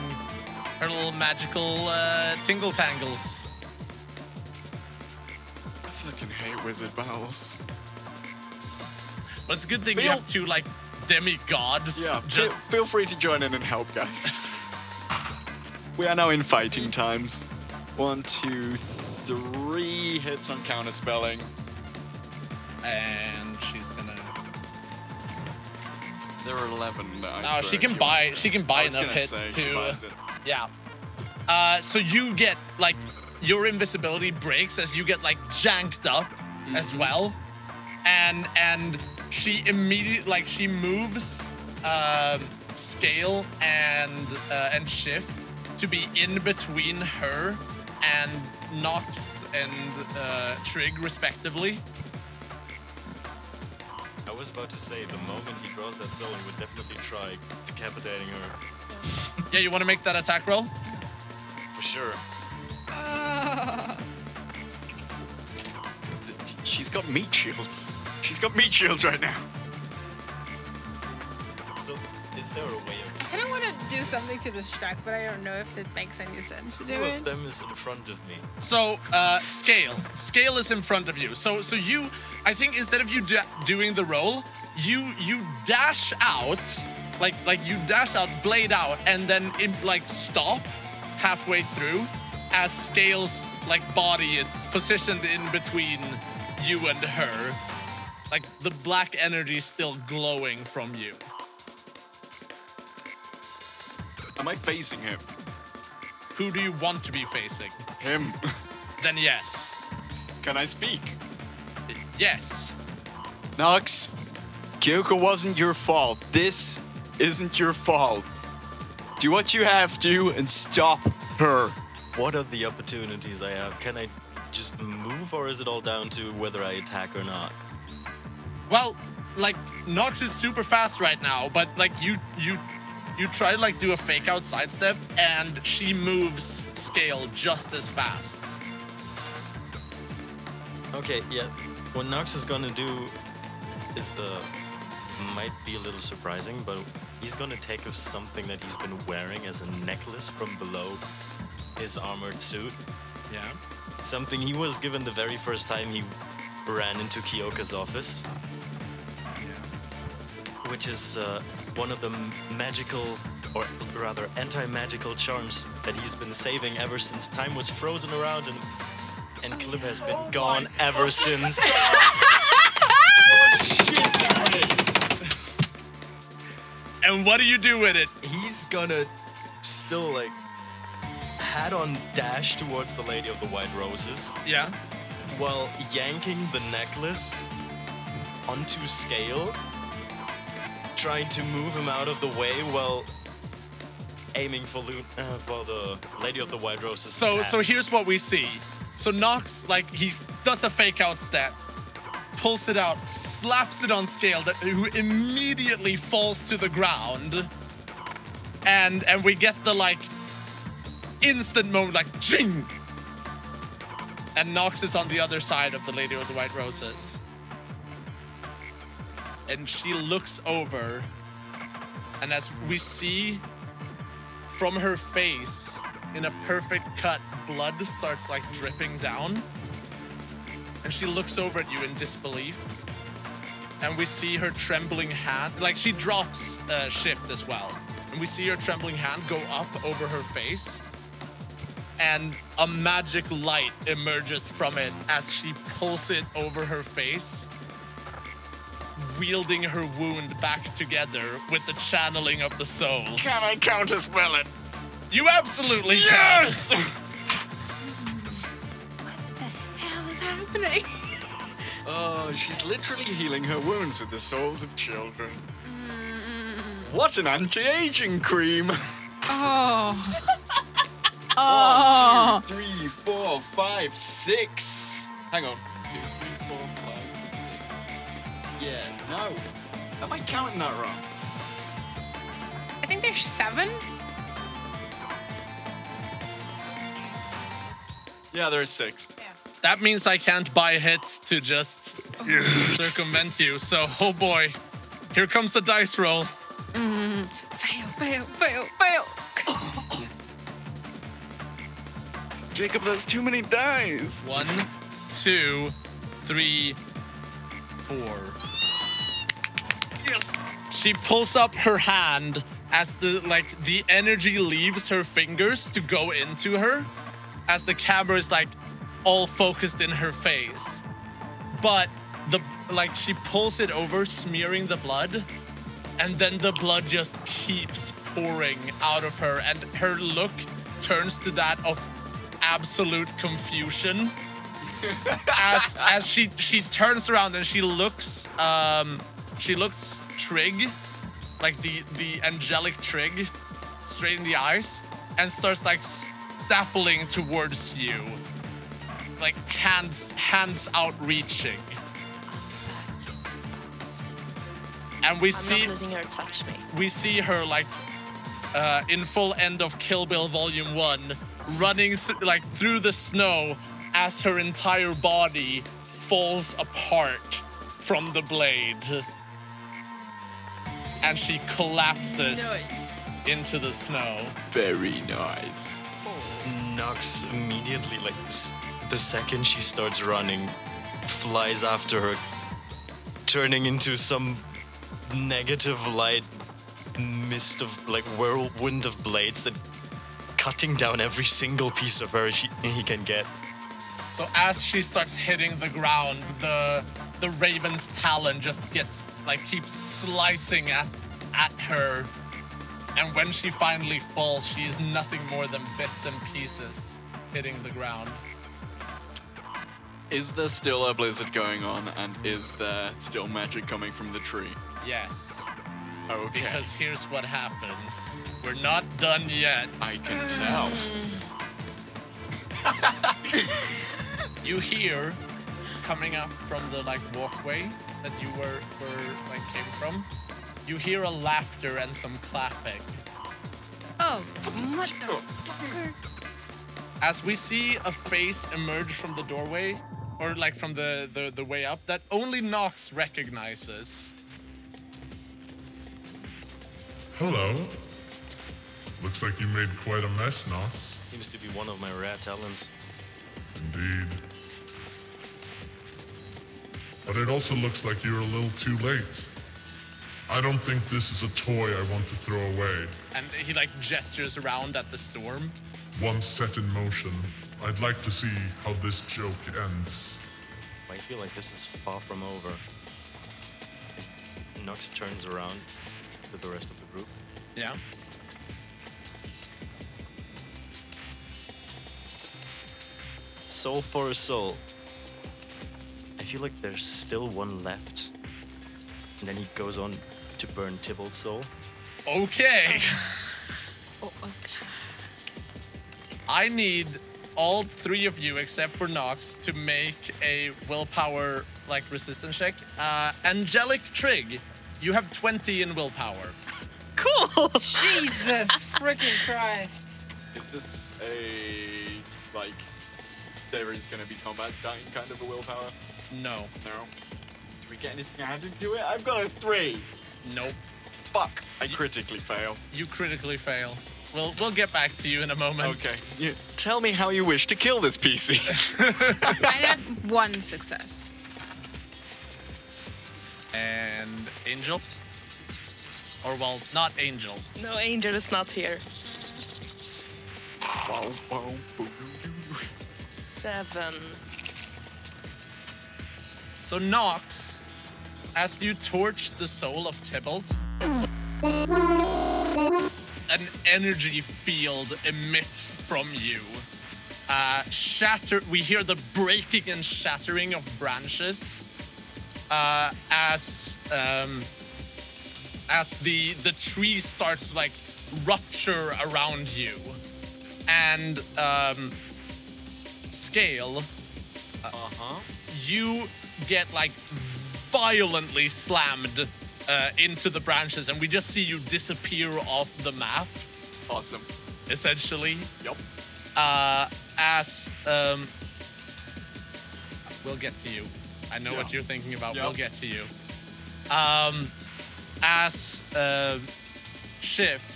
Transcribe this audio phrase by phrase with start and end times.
[0.78, 3.44] her little magical uh, tingle tangles.
[5.84, 7.56] I fucking hate wizard battles.
[9.46, 10.64] But it's a good thing you have two like
[11.06, 12.04] demigods.
[12.04, 14.38] Yeah, just feel, feel free to join in and help, guys.
[15.96, 17.44] we are now in fighting times.
[17.96, 18.97] One, two, three
[19.36, 21.40] hits on counter spelling.
[22.84, 24.14] and she's gonna.
[26.44, 27.06] There are eleven.
[27.20, 28.32] That I No, she can buy.
[28.34, 29.94] She can buy enough hits to.
[30.44, 30.68] Yeah.
[31.48, 32.96] Uh, so you get like
[33.40, 36.26] your invisibility breaks as you get like janked up
[36.74, 37.34] as well,
[38.04, 38.98] and and
[39.30, 41.42] she immediately like she moves
[41.84, 42.40] um,
[42.74, 45.37] scale and uh, and shift
[45.78, 47.56] to be in between her
[48.02, 48.30] and
[48.82, 49.70] Nox and
[50.16, 51.78] uh, Trig respectively.
[54.26, 57.36] I was about to say, the moment he draws that soul, I would definitely try
[57.66, 58.54] decapitating her.
[59.52, 60.64] Yeah, you want to make that attack roll?
[61.74, 62.12] For sure.
[66.64, 67.96] She's got meat shields.
[68.20, 69.34] She's got meat shields right now.
[71.76, 71.94] So,
[72.38, 73.20] is there a way of...
[73.20, 75.86] I kind of want to do something to distract, but I don't know if it
[75.94, 77.18] makes any sense to do Two it.
[77.18, 78.36] of them is in front of me.
[78.60, 79.94] So, uh, scale.
[80.14, 81.34] Scale is in front of you.
[81.34, 82.08] So, so you,
[82.44, 84.44] I think instead of you da- doing the roll,
[84.76, 86.60] you you dash out,
[87.20, 90.60] like like you dash out, blade out, and then in, like stop
[91.16, 92.06] halfway through,
[92.52, 95.98] as Scale's like body is positioned in between
[96.62, 97.52] you and her,
[98.30, 101.14] like the black energy still glowing from you.
[104.38, 105.18] Am I facing him?
[106.36, 107.70] Who do you want to be facing?
[107.98, 108.32] Him.
[109.02, 109.72] Then yes,
[110.42, 111.00] Can I speak?
[112.18, 112.74] yes.
[113.56, 114.08] Nox,
[114.80, 116.18] Kyoko wasn't your fault.
[116.32, 116.80] This
[117.20, 118.24] isn't your fault.
[119.20, 120.98] Do what you have to and stop
[121.38, 121.68] her.
[122.16, 123.78] What are the opportunities I have?
[123.78, 124.08] Can I
[124.50, 127.52] just move, or is it all down to whether I attack or not?
[128.68, 128.96] Well,
[129.36, 132.58] like Nox is super fast right now, but like you you
[133.18, 137.86] you try to like do a fake out sidestep and she moves scale just as
[137.86, 138.38] fast.
[140.94, 141.48] Okay, yeah.
[141.92, 142.88] What Nox is gonna do
[143.96, 144.38] is the
[145.34, 146.80] might be a little surprising, but
[147.20, 150.96] he's gonna take of something that he's been wearing as a necklace from below
[151.78, 152.72] his armored suit.
[153.32, 153.44] Yeah.
[154.04, 156.02] Something he was given the very first time he
[156.68, 158.22] ran into Kyoka's office,
[160.70, 161.40] which is uh,
[161.76, 162.10] one of the
[162.56, 163.02] magical,
[163.54, 163.64] or
[163.98, 168.58] rather anti-magical charms that he's been saving ever since time was frozen around and
[169.44, 171.60] and Kalib has been gone ever since.
[177.04, 178.08] And what do you do with it?
[178.22, 179.04] He's gonna
[179.62, 180.30] still like
[181.38, 184.68] hat on dash towards the Lady of the White Roses Yeah.
[185.38, 187.46] while yanking the necklace
[188.48, 189.54] onto scale,
[190.98, 193.04] trying to move him out of the way while
[194.34, 197.12] aiming for Lu- uh, for the Lady of the White Roses.
[197.12, 197.46] So hat.
[197.46, 198.48] so here's what we see.
[198.96, 200.12] So Nox like he
[200.44, 201.52] does a fake out step,
[202.38, 207.48] pulls it out, slaps it on scale, that who immediately falls to the ground.
[208.66, 210.00] And and we get the like
[211.22, 212.66] instant moment, like ching.
[214.36, 217.18] And Nox is on the other side of the Lady of the White Roses.
[219.48, 221.02] And she looks over,
[222.20, 223.40] and as we see
[224.58, 225.78] from her face,
[226.14, 229.40] in a perfect cut, blood starts like dripping down.
[230.84, 232.56] And she looks over at you in disbelief.
[233.82, 237.70] And we see her trembling hand, like she drops uh, shift as well.
[238.10, 240.82] And we see her trembling hand go up over her face.
[242.00, 247.46] And a magic light emerges from it as she pulls it over her face,
[249.18, 253.20] wielding her wound back together with the channeling of the souls.
[253.20, 254.46] Can I counterspell it?
[255.10, 256.44] You absolutely can.
[256.44, 256.72] Yes!
[259.38, 260.84] What the hell is happening?
[261.86, 265.30] oh, she's literally healing her wounds with the souls of children.
[266.92, 268.70] What an anti-aging cream!
[269.24, 269.92] Oh.
[271.38, 272.42] One, oh.
[272.46, 275.06] two, three, four, five, six.
[275.30, 275.56] Hang on.
[278.60, 278.80] Yeah,
[279.10, 279.34] no.
[280.02, 280.98] Am I counting that wrong?
[282.82, 283.70] I think there's seven.
[288.32, 289.08] Yeah, there's six.
[289.62, 291.96] That means I can't buy hits to just
[292.76, 293.58] circumvent you.
[293.58, 294.52] So, oh boy,
[295.14, 296.24] here comes the dice roll.
[296.72, 297.24] Mm-hmm.
[297.24, 299.04] Fail, fail, fail, fail.
[302.54, 304.26] Jacob, there's too many dice.
[304.28, 304.46] One,
[305.22, 305.72] two,
[306.22, 306.74] three,
[307.88, 308.18] four.
[310.06, 310.34] Yes.
[310.70, 316.10] She pulls up her hand as the like the energy leaves her fingers to go
[316.10, 316.84] into her,
[317.48, 318.48] as the camera is like
[319.04, 320.82] all focused in her face.
[321.62, 321.88] But
[322.30, 325.24] the like she pulls it over, smearing the blood,
[325.98, 330.32] and then the blood just keeps pouring out of her, and her look
[330.82, 331.80] turns to that of
[332.42, 334.10] absolute confusion
[335.42, 338.98] as as she she turns around and she looks um
[339.38, 340.68] she looks Trig,
[341.40, 343.28] like the the angelic Trig,
[343.86, 344.82] straight in the eyes,
[345.18, 347.94] and starts like stapling towards you,
[349.20, 351.58] like hands hands outreaching.
[355.04, 356.52] And we I'm see not letting her touch me.
[356.76, 357.66] we see her like
[358.54, 361.14] uh, in full end of Kill Bill Volume One,
[361.56, 363.56] running th- like through the snow
[363.94, 367.34] as her entire body falls apart
[367.78, 369.04] from the blade,
[371.02, 374.24] and she collapses into the snow.
[374.50, 375.78] Very nice.
[376.74, 378.14] Nox immediately, like
[378.90, 380.48] the second she starts running,
[381.06, 382.14] flies after her,
[383.26, 384.36] turning into some
[385.14, 386.24] negative light
[387.28, 389.54] mist of like whirlwind of blades that
[390.36, 393.26] cutting down every single piece of her she, he can get.
[394.12, 396.84] So as she starts hitting the ground, the
[397.20, 400.86] the raven's talon just gets like keeps slicing at
[401.34, 402.04] at her.
[402.96, 406.96] And when she finally falls, she is nothing more than bits and pieces
[407.32, 408.10] hitting the ground.
[410.10, 414.20] Is there still a blizzard going on, and is there still magic coming from the
[414.20, 414.50] tree?
[414.86, 415.40] Yes.
[416.10, 416.40] Okay.
[416.40, 418.22] Because here's what happens.
[418.42, 419.68] We're not done yet.
[419.82, 420.72] I can tell.
[424.48, 425.12] You hear
[425.82, 427.70] coming up from the like walkway
[428.02, 430.02] that you were were like came from.
[430.66, 432.80] You hear a laughter and some clapping.
[434.00, 434.24] Oh,
[434.72, 435.92] motherfucker.
[437.02, 439.78] as we see a face emerge from the doorway
[440.18, 444.12] or like from the, the, the way up that only Nox recognizes.
[447.16, 447.54] Hello.
[449.02, 450.72] Looks like you made quite a mess, Nox.
[451.10, 452.66] Seems to be one of my rare talents.
[453.74, 454.06] Indeed.
[457.08, 459.26] But it also looks like you're a little too late.
[460.28, 462.86] I don't think this is a toy I want to throw away.
[463.16, 465.50] And he like gestures around at the storm.
[466.02, 467.10] Once set in motion,
[467.64, 468.28] I'd like to see
[468.62, 470.18] how this joke ends.
[470.90, 472.54] I feel like this is far from over.
[474.66, 475.58] Nox turns around
[476.30, 477.08] to the rest of the group.
[477.56, 477.72] Yeah.
[483.36, 484.58] Soul for a soul.
[486.18, 488.10] I feel like there's still one left.
[489.20, 489.94] And then he goes on
[490.38, 491.42] to burn Tybalt's soul.
[492.06, 492.80] Okay.
[494.00, 494.64] Oh, okay.
[496.28, 496.86] I need
[497.34, 502.54] all three of you except for Nox to make a willpower like resistance check.
[502.78, 504.40] Uh, Angelic Trig,
[504.80, 506.14] you have 20 in willpower.
[506.96, 507.48] Cool.
[507.50, 509.88] Jesus freaking Christ.
[510.34, 512.50] Is this a like
[513.52, 515.70] there is going to be combat starting kind of a willpower?
[516.22, 516.44] No.
[516.64, 516.84] No.
[517.62, 518.82] Do we get anything added to it?
[518.82, 519.76] I've got a three.
[520.34, 520.52] Nope.
[521.12, 521.42] Fuck!
[521.60, 522.56] I critically fail.
[522.72, 523.74] You critically fail.
[524.14, 525.68] We'll we'll get back to you in a moment.
[525.76, 525.96] Okay.
[526.18, 528.40] You, tell me how you wish to kill this PC.
[529.44, 529.78] I got
[530.10, 531.12] one success.
[533.54, 534.80] And Angel.
[536.26, 537.34] Or well, not Angel.
[537.62, 538.78] No, Angel is not here.
[543.10, 543.94] Seven.
[546.68, 547.62] So Nox,
[548.36, 550.44] as you torch the soul of Tybalt,
[550.82, 551.08] an
[553.64, 556.40] energy field emits from you.
[557.30, 558.42] Uh, shatter.
[558.50, 561.64] We hear the breaking and shattering of branches
[562.50, 564.42] uh, as um,
[565.70, 567.72] as the the tree starts to like
[568.26, 569.72] rupture around you,
[570.68, 571.90] and um,
[573.10, 573.82] scale
[574.64, 575.20] Uh-huh.
[575.64, 576.04] you
[576.46, 576.92] get like
[577.70, 579.26] violently slammed
[579.68, 583.26] uh, into the branches, and we just see you disappear off the map,
[583.90, 584.22] Awesome.
[584.70, 585.36] essentially.
[585.64, 585.76] Yep.
[586.36, 588.26] Uh, as um,
[590.24, 590.84] we'll get to you.
[591.32, 592.36] I know what you're thinking about.
[592.36, 592.44] Yep.
[592.44, 593.02] We'll get to you.
[593.90, 594.46] Um,
[595.22, 596.38] as uh,
[597.20, 597.74] shift,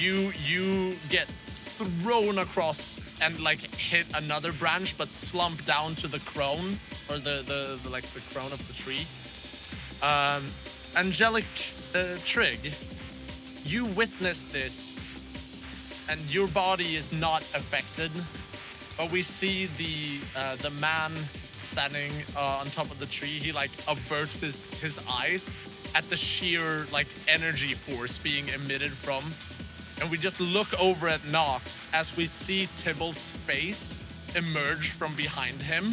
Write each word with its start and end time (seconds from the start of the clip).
you 0.00 0.32
you 0.44 0.94
get 1.10 1.26
thrown 1.26 2.38
across 2.38 2.98
and 3.22 3.38
like 3.40 3.60
hit 3.76 4.06
another 4.16 4.52
branch, 4.52 4.96
but 4.98 5.08
slump 5.08 5.64
down 5.64 5.94
to 5.96 6.08
the 6.08 6.20
crone 6.20 6.78
or 7.10 7.18
the 7.18 7.42
the, 7.46 7.78
the 7.82 7.90
like 7.90 8.04
the 8.04 8.20
crone 8.32 8.52
of 8.52 8.66
the 8.66 8.74
tree. 8.74 9.06
Um, 10.02 10.44
angelic 10.96 11.46
uh, 11.94 12.16
Trig, 12.24 12.72
you 13.64 13.86
witness 13.86 14.44
this 14.44 14.94
and 16.08 16.34
your 16.34 16.48
body 16.48 16.96
is 16.96 17.12
not 17.12 17.42
affected. 17.54 18.10
But 18.96 19.10
we 19.10 19.22
see 19.22 19.66
the 19.76 20.38
uh, 20.38 20.56
the 20.56 20.70
man 20.80 21.10
standing 21.10 22.12
uh, 22.36 22.60
on 22.60 22.66
top 22.66 22.90
of 22.90 22.98
the 22.98 23.06
tree. 23.06 23.28
He 23.28 23.52
like 23.52 23.70
averts 23.88 24.40
his 24.40 24.80
his 24.80 25.00
eyes 25.10 25.58
at 25.94 26.04
the 26.04 26.16
sheer 26.16 26.86
like 26.92 27.08
energy 27.28 27.74
force 27.74 28.18
being 28.18 28.48
emitted 28.48 28.92
from. 28.92 29.24
And 30.00 30.10
we 30.10 30.18
just 30.18 30.40
look 30.40 30.78
over 30.80 31.08
at 31.08 31.24
Nox 31.30 31.88
as 31.94 32.16
we 32.16 32.26
see 32.26 32.68
Tybalt's 32.82 33.28
face 33.28 34.00
emerge 34.36 34.90
from 34.90 35.14
behind 35.14 35.62
him. 35.62 35.84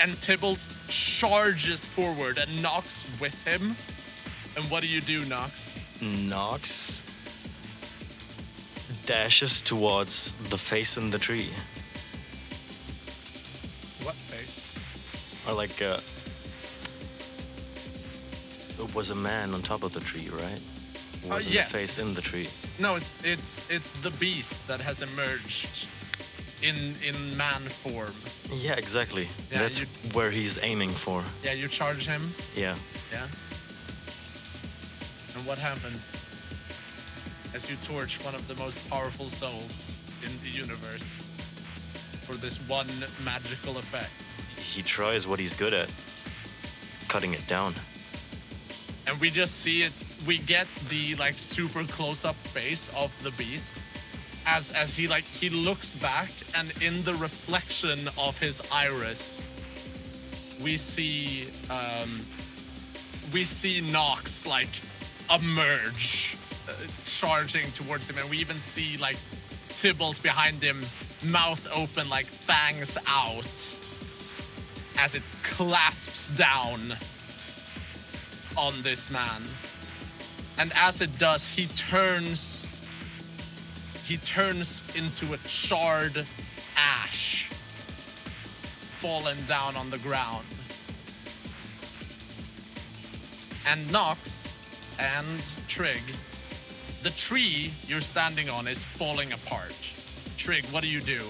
And 0.00 0.20
Tybalt 0.22 0.66
charges 0.88 1.84
forward 1.84 2.38
and 2.38 2.62
Nox 2.62 3.18
with 3.20 3.34
him. 3.46 3.76
And 4.56 4.70
what 4.70 4.82
do 4.82 4.88
you 4.88 5.00
do, 5.00 5.24
Nox? 5.26 5.76
Nox 6.02 7.04
dashes 9.06 9.60
towards 9.60 10.34
the 10.50 10.58
face 10.58 10.96
in 10.96 11.10
the 11.10 11.18
tree. 11.18 11.48
What 14.04 14.14
face? 14.14 15.46
Or 15.48 15.54
like 15.54 15.80
uh 15.82 15.98
it 18.80 18.94
was 18.94 19.10
a 19.10 19.14
man 19.14 19.54
on 19.54 19.62
top 19.62 19.82
of 19.82 19.92
the 19.92 20.00
tree, 20.00 20.28
right? 20.30 20.60
Uh, 21.30 21.40
yes. 21.48 21.72
a 21.74 21.76
face 21.78 21.98
in 21.98 22.14
the 22.14 22.22
tree? 22.22 22.48
No, 22.78 22.96
it's 22.96 23.14
it's 23.24 23.68
it's 23.70 23.90
the 24.00 24.10
beast 24.18 24.66
that 24.68 24.80
has 24.80 25.02
emerged 25.02 25.86
in 26.62 26.76
in 27.06 27.36
man 27.36 27.60
form. 27.60 28.12
Yeah, 28.60 28.76
exactly. 28.76 29.28
Yeah, 29.50 29.58
That's 29.58 29.80
you- 29.80 29.86
where 30.12 30.30
he's 30.30 30.58
aiming 30.62 30.90
for. 30.90 31.22
Yeah, 31.44 31.52
you 31.54 31.68
charge 31.68 32.06
him. 32.06 32.22
Yeah. 32.56 32.74
Yeah. 33.12 33.26
And 35.34 35.46
what 35.46 35.58
happens 35.58 36.02
as 37.54 37.68
you 37.70 37.76
torch 37.86 38.18
one 38.24 38.34
of 38.34 38.46
the 38.48 38.54
most 38.56 38.88
powerful 38.90 39.26
souls 39.26 39.94
in 40.24 40.30
the 40.42 40.50
universe 40.50 41.04
for 42.26 42.34
this 42.34 42.58
one 42.68 42.88
magical 43.24 43.78
effect? 43.78 44.10
He 44.58 44.82
tries 44.82 45.26
what 45.26 45.38
he's 45.38 45.54
good 45.54 45.72
at. 45.74 45.92
Cutting 47.08 47.34
it 47.34 47.46
down. 47.46 47.74
And 49.06 49.18
we 49.20 49.30
just 49.30 49.60
see 49.60 49.82
it. 49.82 49.92
We 50.26 50.38
get 50.38 50.66
the 50.88 51.14
like 51.14 51.34
super 51.34 51.84
close-up 51.84 52.34
face 52.34 52.92
of 52.96 53.12
the 53.22 53.30
beast 53.32 53.76
as 54.48 54.72
as 54.72 54.96
he 54.96 55.06
like 55.06 55.24
he 55.24 55.50
looks 55.50 55.94
back, 55.98 56.30
and 56.56 56.72
in 56.82 57.02
the 57.04 57.14
reflection 57.14 58.08
of 58.18 58.38
his 58.38 58.62
iris, 58.72 59.44
we 60.62 60.76
see 60.76 61.48
um, 61.70 62.20
we 63.32 63.44
see 63.44 63.80
Nox 63.92 64.46
like 64.46 64.70
emerge, 65.32 66.36
uh, 66.68 66.72
charging 67.04 67.70
towards 67.72 68.08
him, 68.08 68.18
and 68.18 68.28
we 68.30 68.38
even 68.38 68.56
see 68.56 68.96
like 68.96 69.18
Tybalt 69.76 70.22
behind 70.22 70.62
him, 70.62 70.80
mouth 71.30 71.68
open, 71.74 72.08
like 72.08 72.26
fangs 72.26 72.96
out, 73.06 73.44
as 74.98 75.14
it 75.14 75.22
clasps 75.42 76.28
down 76.36 76.80
on 78.56 78.72
this 78.82 79.12
man. 79.12 79.42
And 80.58 80.72
as 80.74 81.00
it 81.00 81.18
does, 81.18 81.46
he 81.54 81.66
turns 81.66 82.64
he 84.04 84.16
turns 84.16 84.82
into 84.96 85.34
a 85.34 85.36
charred 85.46 86.24
ash 86.76 87.48
fallen 89.00 89.36
down 89.46 89.76
on 89.76 89.90
the 89.90 89.98
ground. 89.98 90.44
And 93.68 93.92
Nox 93.92 94.52
and 94.98 95.26
Trig, 95.68 96.00
the 97.02 97.10
tree 97.10 97.70
you're 97.86 98.00
standing 98.00 98.48
on 98.48 98.66
is 98.66 98.82
falling 98.82 99.32
apart. 99.32 99.76
Trig, 100.38 100.64
what 100.66 100.82
do 100.82 100.88
you 100.88 101.00
do? 101.00 101.20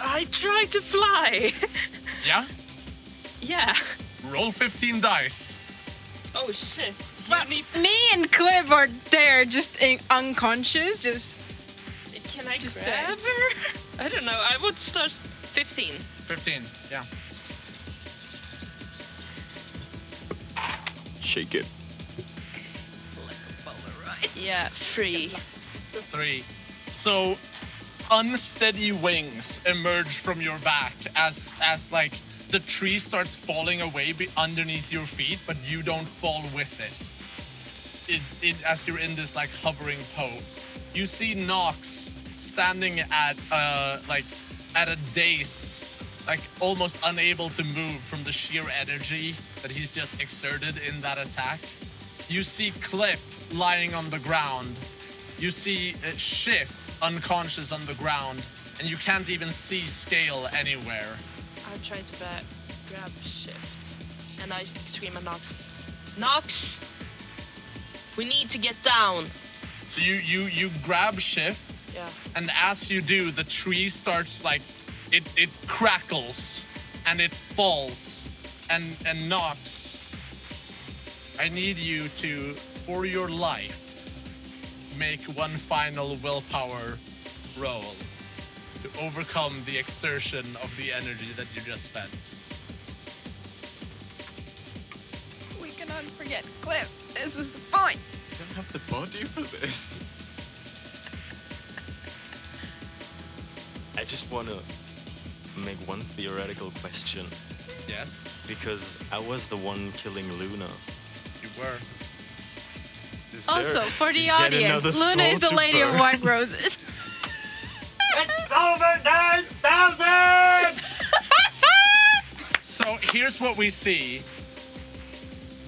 I 0.00 0.24
try 0.30 0.64
to 0.70 0.80
fly. 0.80 1.52
Yeah? 2.26 2.46
yeah. 3.42 3.74
Roll 4.30 4.50
15 4.50 5.02
dice. 5.02 5.63
Oh 6.36 6.50
shit. 6.50 6.94
But 7.28 7.48
need. 7.48 7.64
me 7.80 7.94
and 8.12 8.30
Clip 8.30 8.70
are 8.70 8.88
there, 9.10 9.44
just 9.44 9.80
in- 9.82 10.00
unconscious. 10.10 11.02
Just 11.02 11.40
Can 12.28 12.46
I 12.48 12.58
just 12.58 12.82
grab 12.82 13.18
saying. 13.18 13.36
her? 13.98 14.04
I 14.04 14.08
don't 14.08 14.24
know. 14.24 14.32
I 14.32 14.56
would 14.62 14.76
start 14.76 15.10
15. 15.12 15.92
15, 15.92 16.62
yeah. 16.90 17.02
Shake 21.22 21.54
it. 21.54 21.66
Yeah, 24.36 24.66
three. 24.68 25.28
Three. 26.10 26.44
So 26.92 27.36
unsteady 28.10 28.92
wings 28.92 29.60
emerge 29.64 30.18
from 30.18 30.40
your 30.42 30.58
back 30.58 30.92
as 31.16 31.54
as 31.62 31.90
like 31.92 32.12
the 32.50 32.60
tree 32.60 32.98
starts 32.98 33.36
falling 33.36 33.80
away 33.80 34.14
underneath 34.36 34.92
your 34.92 35.06
feet, 35.06 35.40
but 35.46 35.56
you 35.68 35.82
don't 35.82 36.06
fall 36.06 36.42
with 36.54 36.78
it. 36.78 38.14
It, 38.14 38.22
it 38.42 38.62
as 38.64 38.86
you're 38.86 38.98
in 38.98 39.14
this 39.14 39.34
like 39.34 39.50
hovering 39.62 39.98
pose. 40.14 40.60
You 40.94 41.06
see 41.06 41.34
Nox 41.34 42.12
standing 42.36 43.00
at 43.00 43.36
uh 43.50 43.98
like 44.08 44.24
at 44.76 44.88
a 44.88 44.96
dais, 45.14 45.80
like 46.26 46.40
almost 46.60 46.96
unable 47.04 47.48
to 47.50 47.64
move 47.64 48.00
from 48.00 48.22
the 48.24 48.32
sheer 48.32 48.64
energy 48.80 49.34
that 49.62 49.70
he's 49.70 49.94
just 49.94 50.20
exerted 50.20 50.76
in 50.86 51.00
that 51.00 51.18
attack. 51.18 51.60
You 52.28 52.42
see 52.42 52.70
Clip 52.80 53.18
lying 53.54 53.94
on 53.94 54.10
the 54.10 54.18
ground. 54.20 54.68
You 55.38 55.50
see 55.50 55.94
uh, 56.06 56.16
Shift 56.16 57.02
unconscious 57.02 57.72
on 57.72 57.80
the 57.82 57.94
ground, 57.94 58.44
and 58.78 58.88
you 58.88 58.96
can't 58.96 59.28
even 59.28 59.50
see 59.50 59.80
Scale 59.80 60.46
anywhere. 60.56 61.16
I'll 61.74 61.80
try 61.80 61.96
to 61.98 62.20
back. 62.20 62.44
grab 62.88 63.10
shift, 63.20 64.40
and 64.40 64.52
I 64.52 64.62
scream 64.62 65.16
at 65.16 65.24
Nox. 65.24 66.16
Nox, 66.16 66.78
we 68.16 68.24
need 68.24 68.48
to 68.50 68.58
get 68.58 68.80
down. 68.84 69.24
So 69.88 70.00
you 70.00 70.14
you 70.14 70.42
you 70.42 70.70
grab 70.84 71.18
shift, 71.18 71.58
Yeah. 71.92 72.08
and 72.36 72.48
as 72.62 72.88
you 72.88 73.00
do, 73.02 73.32
the 73.32 73.42
tree 73.42 73.88
starts 73.88 74.44
like 74.44 74.62
it 75.10 75.24
it 75.36 75.50
crackles 75.66 76.64
and 77.08 77.20
it 77.20 77.32
falls 77.34 78.28
and 78.70 78.84
and 79.04 79.28
Nox. 79.28 80.14
I 81.40 81.48
need 81.48 81.76
you 81.76 82.06
to, 82.22 82.54
for 82.86 83.04
your 83.04 83.28
life, 83.28 83.80
make 84.96 85.22
one 85.36 85.50
final 85.56 86.14
willpower 86.22 86.98
roll 87.58 87.96
to 88.84 89.00
overcome 89.00 89.54
the 89.64 89.78
exertion 89.78 90.44
of 90.62 90.70
the 90.76 90.92
energy 90.92 91.32
that 91.36 91.46
you 91.54 91.62
just 91.62 91.84
spent. 91.88 92.12
We 95.62 95.70
cannot 95.70 96.04
forget 96.04 96.44
Clip. 96.60 96.86
This 97.14 97.34
was 97.34 97.48
the 97.48 97.60
point. 97.74 97.96
I 97.96 98.36
don't 98.38 98.52
have 98.56 98.70
the 98.74 98.80
body 98.92 99.24
for 99.24 99.40
this. 99.40 100.04
I 103.96 104.04
just 104.04 104.30
want 104.30 104.48
to 104.48 104.56
make 105.64 105.78
one 105.88 106.00
theoretical 106.00 106.70
question 106.82 107.24
Yes, 107.88 108.44
because 108.46 108.98
I 109.10 109.18
was 109.18 109.46
the 109.46 109.56
one 109.56 109.92
killing 109.92 110.30
Luna. 110.32 110.68
you 111.40 111.48
were. 111.58 111.78
Is 113.32 113.48
Also, 113.48 113.80
for 113.80 114.12
the 114.12 114.28
audience, 114.28 114.84
Luna 114.84 115.22
is 115.22 115.40
the 115.40 115.48
to 115.48 115.54
Lady 115.54 115.80
of? 115.80 115.98
White 115.98 116.22
Roses. 116.22 116.83
So 122.62 122.96
here's 123.00 123.40
what 123.40 123.56
we 123.56 123.70
see. 123.70 124.22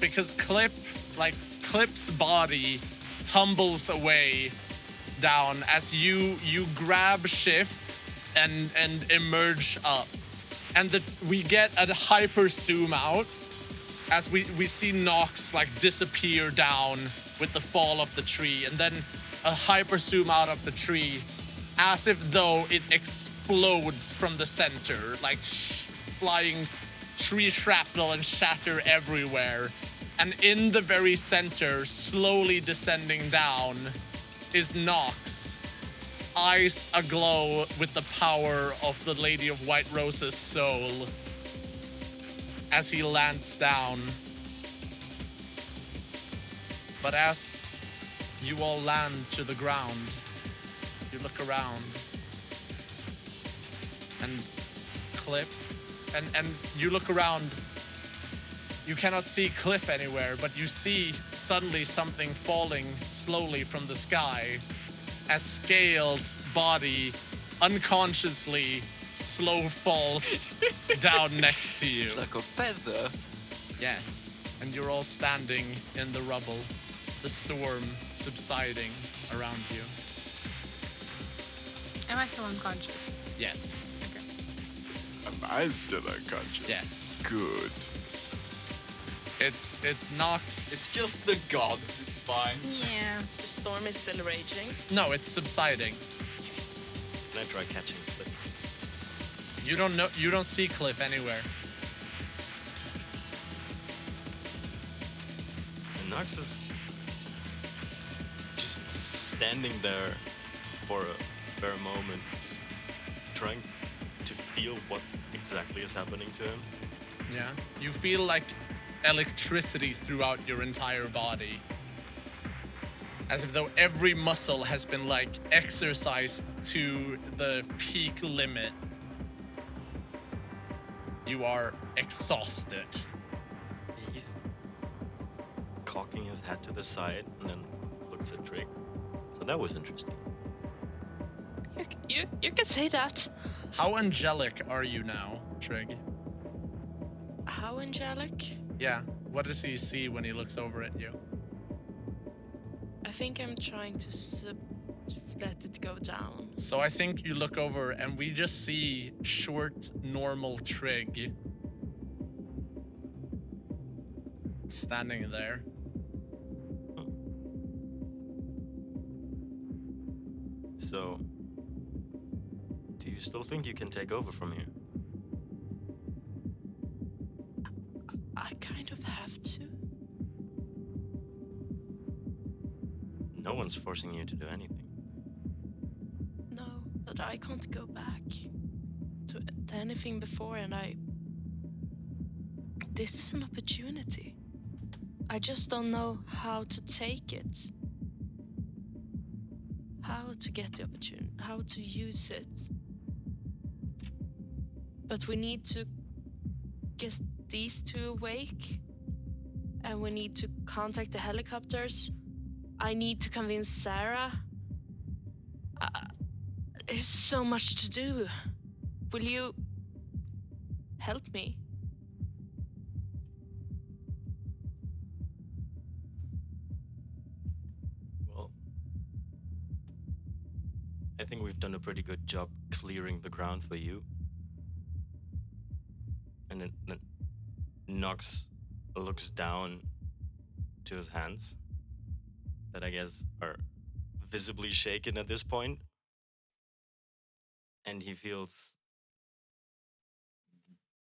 Because 0.01 0.33
Clip, 0.33 0.73
like 1.19 1.35
Clip's 1.63 2.11
body 2.11 2.81
tumbles 3.25 3.89
away 3.91 4.51
down 5.21 5.63
as 5.73 5.95
you 5.95 6.37
you 6.43 6.67
grab 6.75 7.27
shift 7.27 8.37
and 8.37 8.71
and 8.77 9.11
emerge 9.11 9.79
up. 9.85 10.09
And 10.75 10.91
the, 10.91 11.03
we 11.29 11.43
get 11.43 11.71
a 11.79 11.93
hyper 11.95 12.49
zoom 12.49 12.93
out 12.93 13.27
as 14.13 14.31
we, 14.31 14.45
we 14.59 14.67
see 14.67 14.93
Nox 14.93 15.55
like 15.55 15.69
disappear 15.81 16.51
down 16.51 16.99
with 17.41 17.53
the 17.53 17.61
fall 17.61 18.01
of 18.01 18.15
the 18.15 18.23
tree, 18.23 18.65
and 18.67 18.77
then 18.77 18.93
a 19.45 19.55
hyper 19.55 19.99
zoom 19.99 20.29
out 20.31 20.49
of 20.49 20.65
the 20.65 20.71
tree 20.71 21.21
as 21.79 22.07
if 22.07 22.31
though 22.31 22.65
it 22.71 22.83
explodes 22.91 24.13
from 24.15 24.37
the 24.37 24.47
center, 24.47 25.17
like 25.23 25.39
flying 25.39 26.67
tree 27.19 27.51
shrapnel 27.51 28.13
and 28.13 28.25
shatter 28.25 28.81
everywhere. 28.87 29.69
And 30.19 30.35
in 30.43 30.73
the 30.73 30.81
very 30.81 31.17
center, 31.17 31.85
slowly 31.85 32.61
descending 32.61 33.29
down, 33.29 33.77
is 34.55 34.75
Nox, 34.75 35.61
eyes 36.37 36.89
aglow 36.95 37.67
with 37.79 37.93
the 37.93 38.05
power 38.19 38.73
of 38.83 39.03
the 39.05 39.15
Lady 39.21 39.49
of 39.49 39.67
White 39.67 39.91
Rose's 39.93 40.35
soul 40.35 41.07
as 42.73 42.91
he 42.91 43.03
lands 43.03 43.57
down. 43.57 44.01
But 47.03 47.15
as 47.15 47.63
you 48.43 48.57
all 48.63 48.81
land 48.81 49.15
to 49.33 49.45
the 49.45 49.55
ground, 49.55 49.99
you 51.17 51.23
look 51.23 51.49
around 51.49 51.83
and 54.23 54.43
Clip, 55.17 55.49
and 56.15 56.25
and 56.37 56.47
you 56.77 56.91
look 56.91 57.09
around. 57.11 57.49
You 58.87 58.95
cannot 58.95 59.25
see 59.25 59.49
Clip 59.59 59.89
anywhere, 59.89 60.37
but 60.41 60.57
you 60.59 60.67
see 60.67 61.13
suddenly 61.33 61.85
something 61.85 62.29
falling 62.29 62.85
slowly 63.03 63.65
from 63.65 63.85
the 63.87 63.97
sky 63.97 64.59
as 65.29 65.43
Scale's 65.43 66.37
body 66.55 67.13
unconsciously 67.61 68.81
slow 69.13 69.69
falls 69.69 70.55
down 71.01 71.31
next 71.41 71.81
to 71.81 71.89
you. 71.89 72.03
It's 72.03 72.17
like 72.17 72.35
a 72.37 72.43
feather. 72.43 73.09
Yes, 73.81 74.39
and 74.61 74.75
you're 74.75 74.91
all 74.91 75.03
standing 75.03 75.65
in 75.99 76.13
the 76.13 76.21
rubble, 76.23 76.61
the 77.23 77.29
storm 77.29 77.83
subsiding 78.13 78.93
around 79.35 79.59
you. 79.71 79.83
Am 82.11 82.19
I 82.19 82.27
still 82.27 82.45
unconscious? 82.45 83.11
Yes, 83.39 83.75
Okay. 84.11 84.25
Am 85.29 85.51
I 85.51 85.67
still 85.69 85.99
unconscious? 85.99 86.69
yes. 86.69 87.19
Good. 87.23 87.73
It's 89.39 89.83
it's 89.85 90.17
Nox. 90.17 90.73
It's 90.73 90.93
just 90.93 91.27
the 91.27 91.37
gods. 91.51 92.01
It's 92.01 92.19
fine. 92.21 92.57
Yeah. 92.65 93.21
The 93.37 93.43
storm 93.43 93.87
is 93.87 93.97
still 93.97 94.25
raging. 94.25 94.69
no, 94.95 95.13
it's 95.13 95.29
subsiding. 95.29 95.95
Can 97.33 97.41
I 97.41 97.45
try 97.45 97.65
catching 97.65 97.97
Clip? 98.17 98.29
You 99.65 99.77
don't 99.77 99.97
know. 99.97 100.09
You 100.15 100.31
don't 100.31 100.47
see 100.47 100.69
Clip 100.69 101.01
anywhere. 101.01 101.41
And 106.01 106.11
Nox 106.11 106.39
is 106.39 106.55
just 108.57 108.89
standing 108.89 109.73
there 109.83 110.13
for 110.87 111.03
a 111.03 111.17
bare 111.61 111.77
moment, 111.79 112.21
just 112.47 112.61
trying 113.35 113.63
to 114.25 114.35
feel 114.35 114.77
what 114.89 115.01
exactly 115.35 115.83
is 115.83 115.93
happening 115.93 116.31
to 116.33 116.43
him. 116.43 116.61
Yeah. 117.33 117.49
You 117.81 117.93
feel 117.93 118.23
like 118.23 118.45
electricity 119.05 119.93
throughout 119.93 120.39
your 120.47 120.63
entire 120.63 121.09
body. 121.09 121.61
As 123.29 123.43
if 123.43 123.53
though 123.53 123.71
every 123.77 124.15
muscle 124.15 124.65
has 124.65 124.85
been 124.85 125.09
like 125.09 125.31
exercised 125.53 126.43
to 126.65 127.19
the 127.37 127.65
peak 127.79 128.23
limit. 128.23 128.73
You 131.27 131.45
are 131.45 131.75
exhausted. 131.97 132.87
He's 134.13 134.37
cocking 135.85 136.25
his 136.25 136.41
head 136.41 136.63
to 136.65 136.73
the 136.73 136.83
side 136.83 137.25
and 137.41 137.49
then 137.49 137.65
looks 138.11 138.31
at 138.31 138.45
Drake. 138.45 138.69
So 139.33 139.45
that 139.45 139.59
was 139.59 139.75
interesting. 139.75 140.15
You, 141.79 141.85
c- 141.85 141.91
you, 142.09 142.27
you 142.43 142.53
can 142.53 142.65
say 142.65 142.89
that. 142.89 143.29
How 143.77 143.97
angelic 143.97 144.63
are 144.69 144.85
you 144.85 145.03
now, 145.03 145.41
Trig? 145.61 145.97
How 147.47 147.79
angelic? 147.81 148.43
Yeah. 148.79 149.03
What 149.31 149.45
does 149.47 149.63
he 149.63 149.77
see 149.77 150.09
when 150.09 150.25
he 150.25 150.33
looks 150.33 150.57
over 150.57 150.83
at 150.83 150.99
you? 150.99 151.11
I 153.05 153.11
think 153.11 153.41
I'm 153.41 153.57
trying 153.57 153.99
to 153.99 154.11
sub- 154.11 154.57
to 155.09 155.21
let 155.41 155.65
it 155.65 155.81
go 155.81 155.97
down. 155.99 156.49
So 156.57 156.81
I 156.81 156.89
think 156.89 157.25
you 157.25 157.35
look 157.35 157.59
over 157.59 157.91
and 157.91 158.17
we 158.17 158.31
just 158.31 158.65
see 158.65 159.13
short, 159.23 159.91
normal 160.03 160.59
Trig 160.59 161.33
standing 164.69 165.31
there. 165.31 165.63
So, 170.79 171.19
do 171.19 171.36
you 173.17 173.23
still 173.23 173.43
think 173.43 173.65
you 173.65 173.73
can 173.73 173.91
take 173.91 174.13
over 174.13 174.31
from 174.31 174.53
here? 174.53 174.67
I 178.37 178.53
kind 178.61 178.93
of 178.93 179.03
have 179.03 179.43
to. 179.43 179.61
No 183.39 183.55
one's 183.55 183.75
forcing 183.75 184.13
you 184.13 184.27
to 184.27 184.37
do 184.37 184.47
anything. 184.47 184.83
No, 186.51 186.67
but 187.07 187.19
I 187.19 187.39
can't 187.39 187.71
go 187.71 187.87
back 187.87 188.21
to, 189.29 189.41
to 189.69 189.75
anything 189.75 190.21
before, 190.21 190.57
and 190.59 190.75
I. 190.75 190.97
This 192.93 193.15
is 193.15 193.33
an 193.33 193.45
opportunity. 193.45 194.35
I 195.31 195.39
just 195.39 195.71
don't 195.71 195.91
know 195.91 196.19
how 196.27 196.65
to 196.65 196.85
take 196.85 197.33
it. 197.33 197.73
How 200.03 200.33
to 200.39 200.53
get 200.53 200.75
the 200.75 200.83
opportunity, 200.83 201.31
how 201.39 201.63
to 201.67 201.81
use 201.81 202.31
it. 202.31 202.76
But 205.09 205.29
we 205.29 205.37
need 205.37 205.65
to 205.67 205.87
get 206.97 207.21
these 207.49 207.81
two 207.81 208.17
awake, 208.19 208.81
and 209.85 210.01
we 210.01 210.11
need 210.11 210.35
to 210.37 210.49
contact 210.65 211.13
the 211.13 211.19
helicopters. 211.19 212.11
I 212.81 212.93
need 212.93 213.21
to 213.21 213.31
convince 213.31 213.69
Sarah. 213.69 214.33
Uh, 215.81 215.89
there's 216.87 217.07
so 217.07 217.45
much 217.45 217.77
to 217.77 217.91
do. 217.91 218.27
Will 219.13 219.23
you 219.23 219.55
help 220.99 221.23
me? 221.33 221.57
Well, 228.29 228.51
I 231.21 231.25
think 231.25 231.43
we've 231.43 231.61
done 231.61 231.75
a 231.75 231.79
pretty 231.79 232.03
good 232.03 232.27
job 232.27 232.51
clearing 232.71 233.21
the 233.21 233.31
ground 233.31 233.65
for 233.65 233.77
you. 233.77 234.03
And 236.57 236.73
then, 236.89 236.99
then 237.87 238.01
Nox 238.01 238.49
looks 238.97 239.29
down 239.29 239.83
to 240.87 240.95
his 240.97 241.07
hands 241.07 241.55
that 242.73 242.83
I 242.83 242.89
guess 242.89 243.27
are 243.43 243.57
visibly 244.31 244.71
shaken 244.71 245.19
at 245.19 245.27
this 245.27 245.43
point, 245.43 245.79
and 247.85 248.03
he 248.03 248.15
feels 248.15 248.73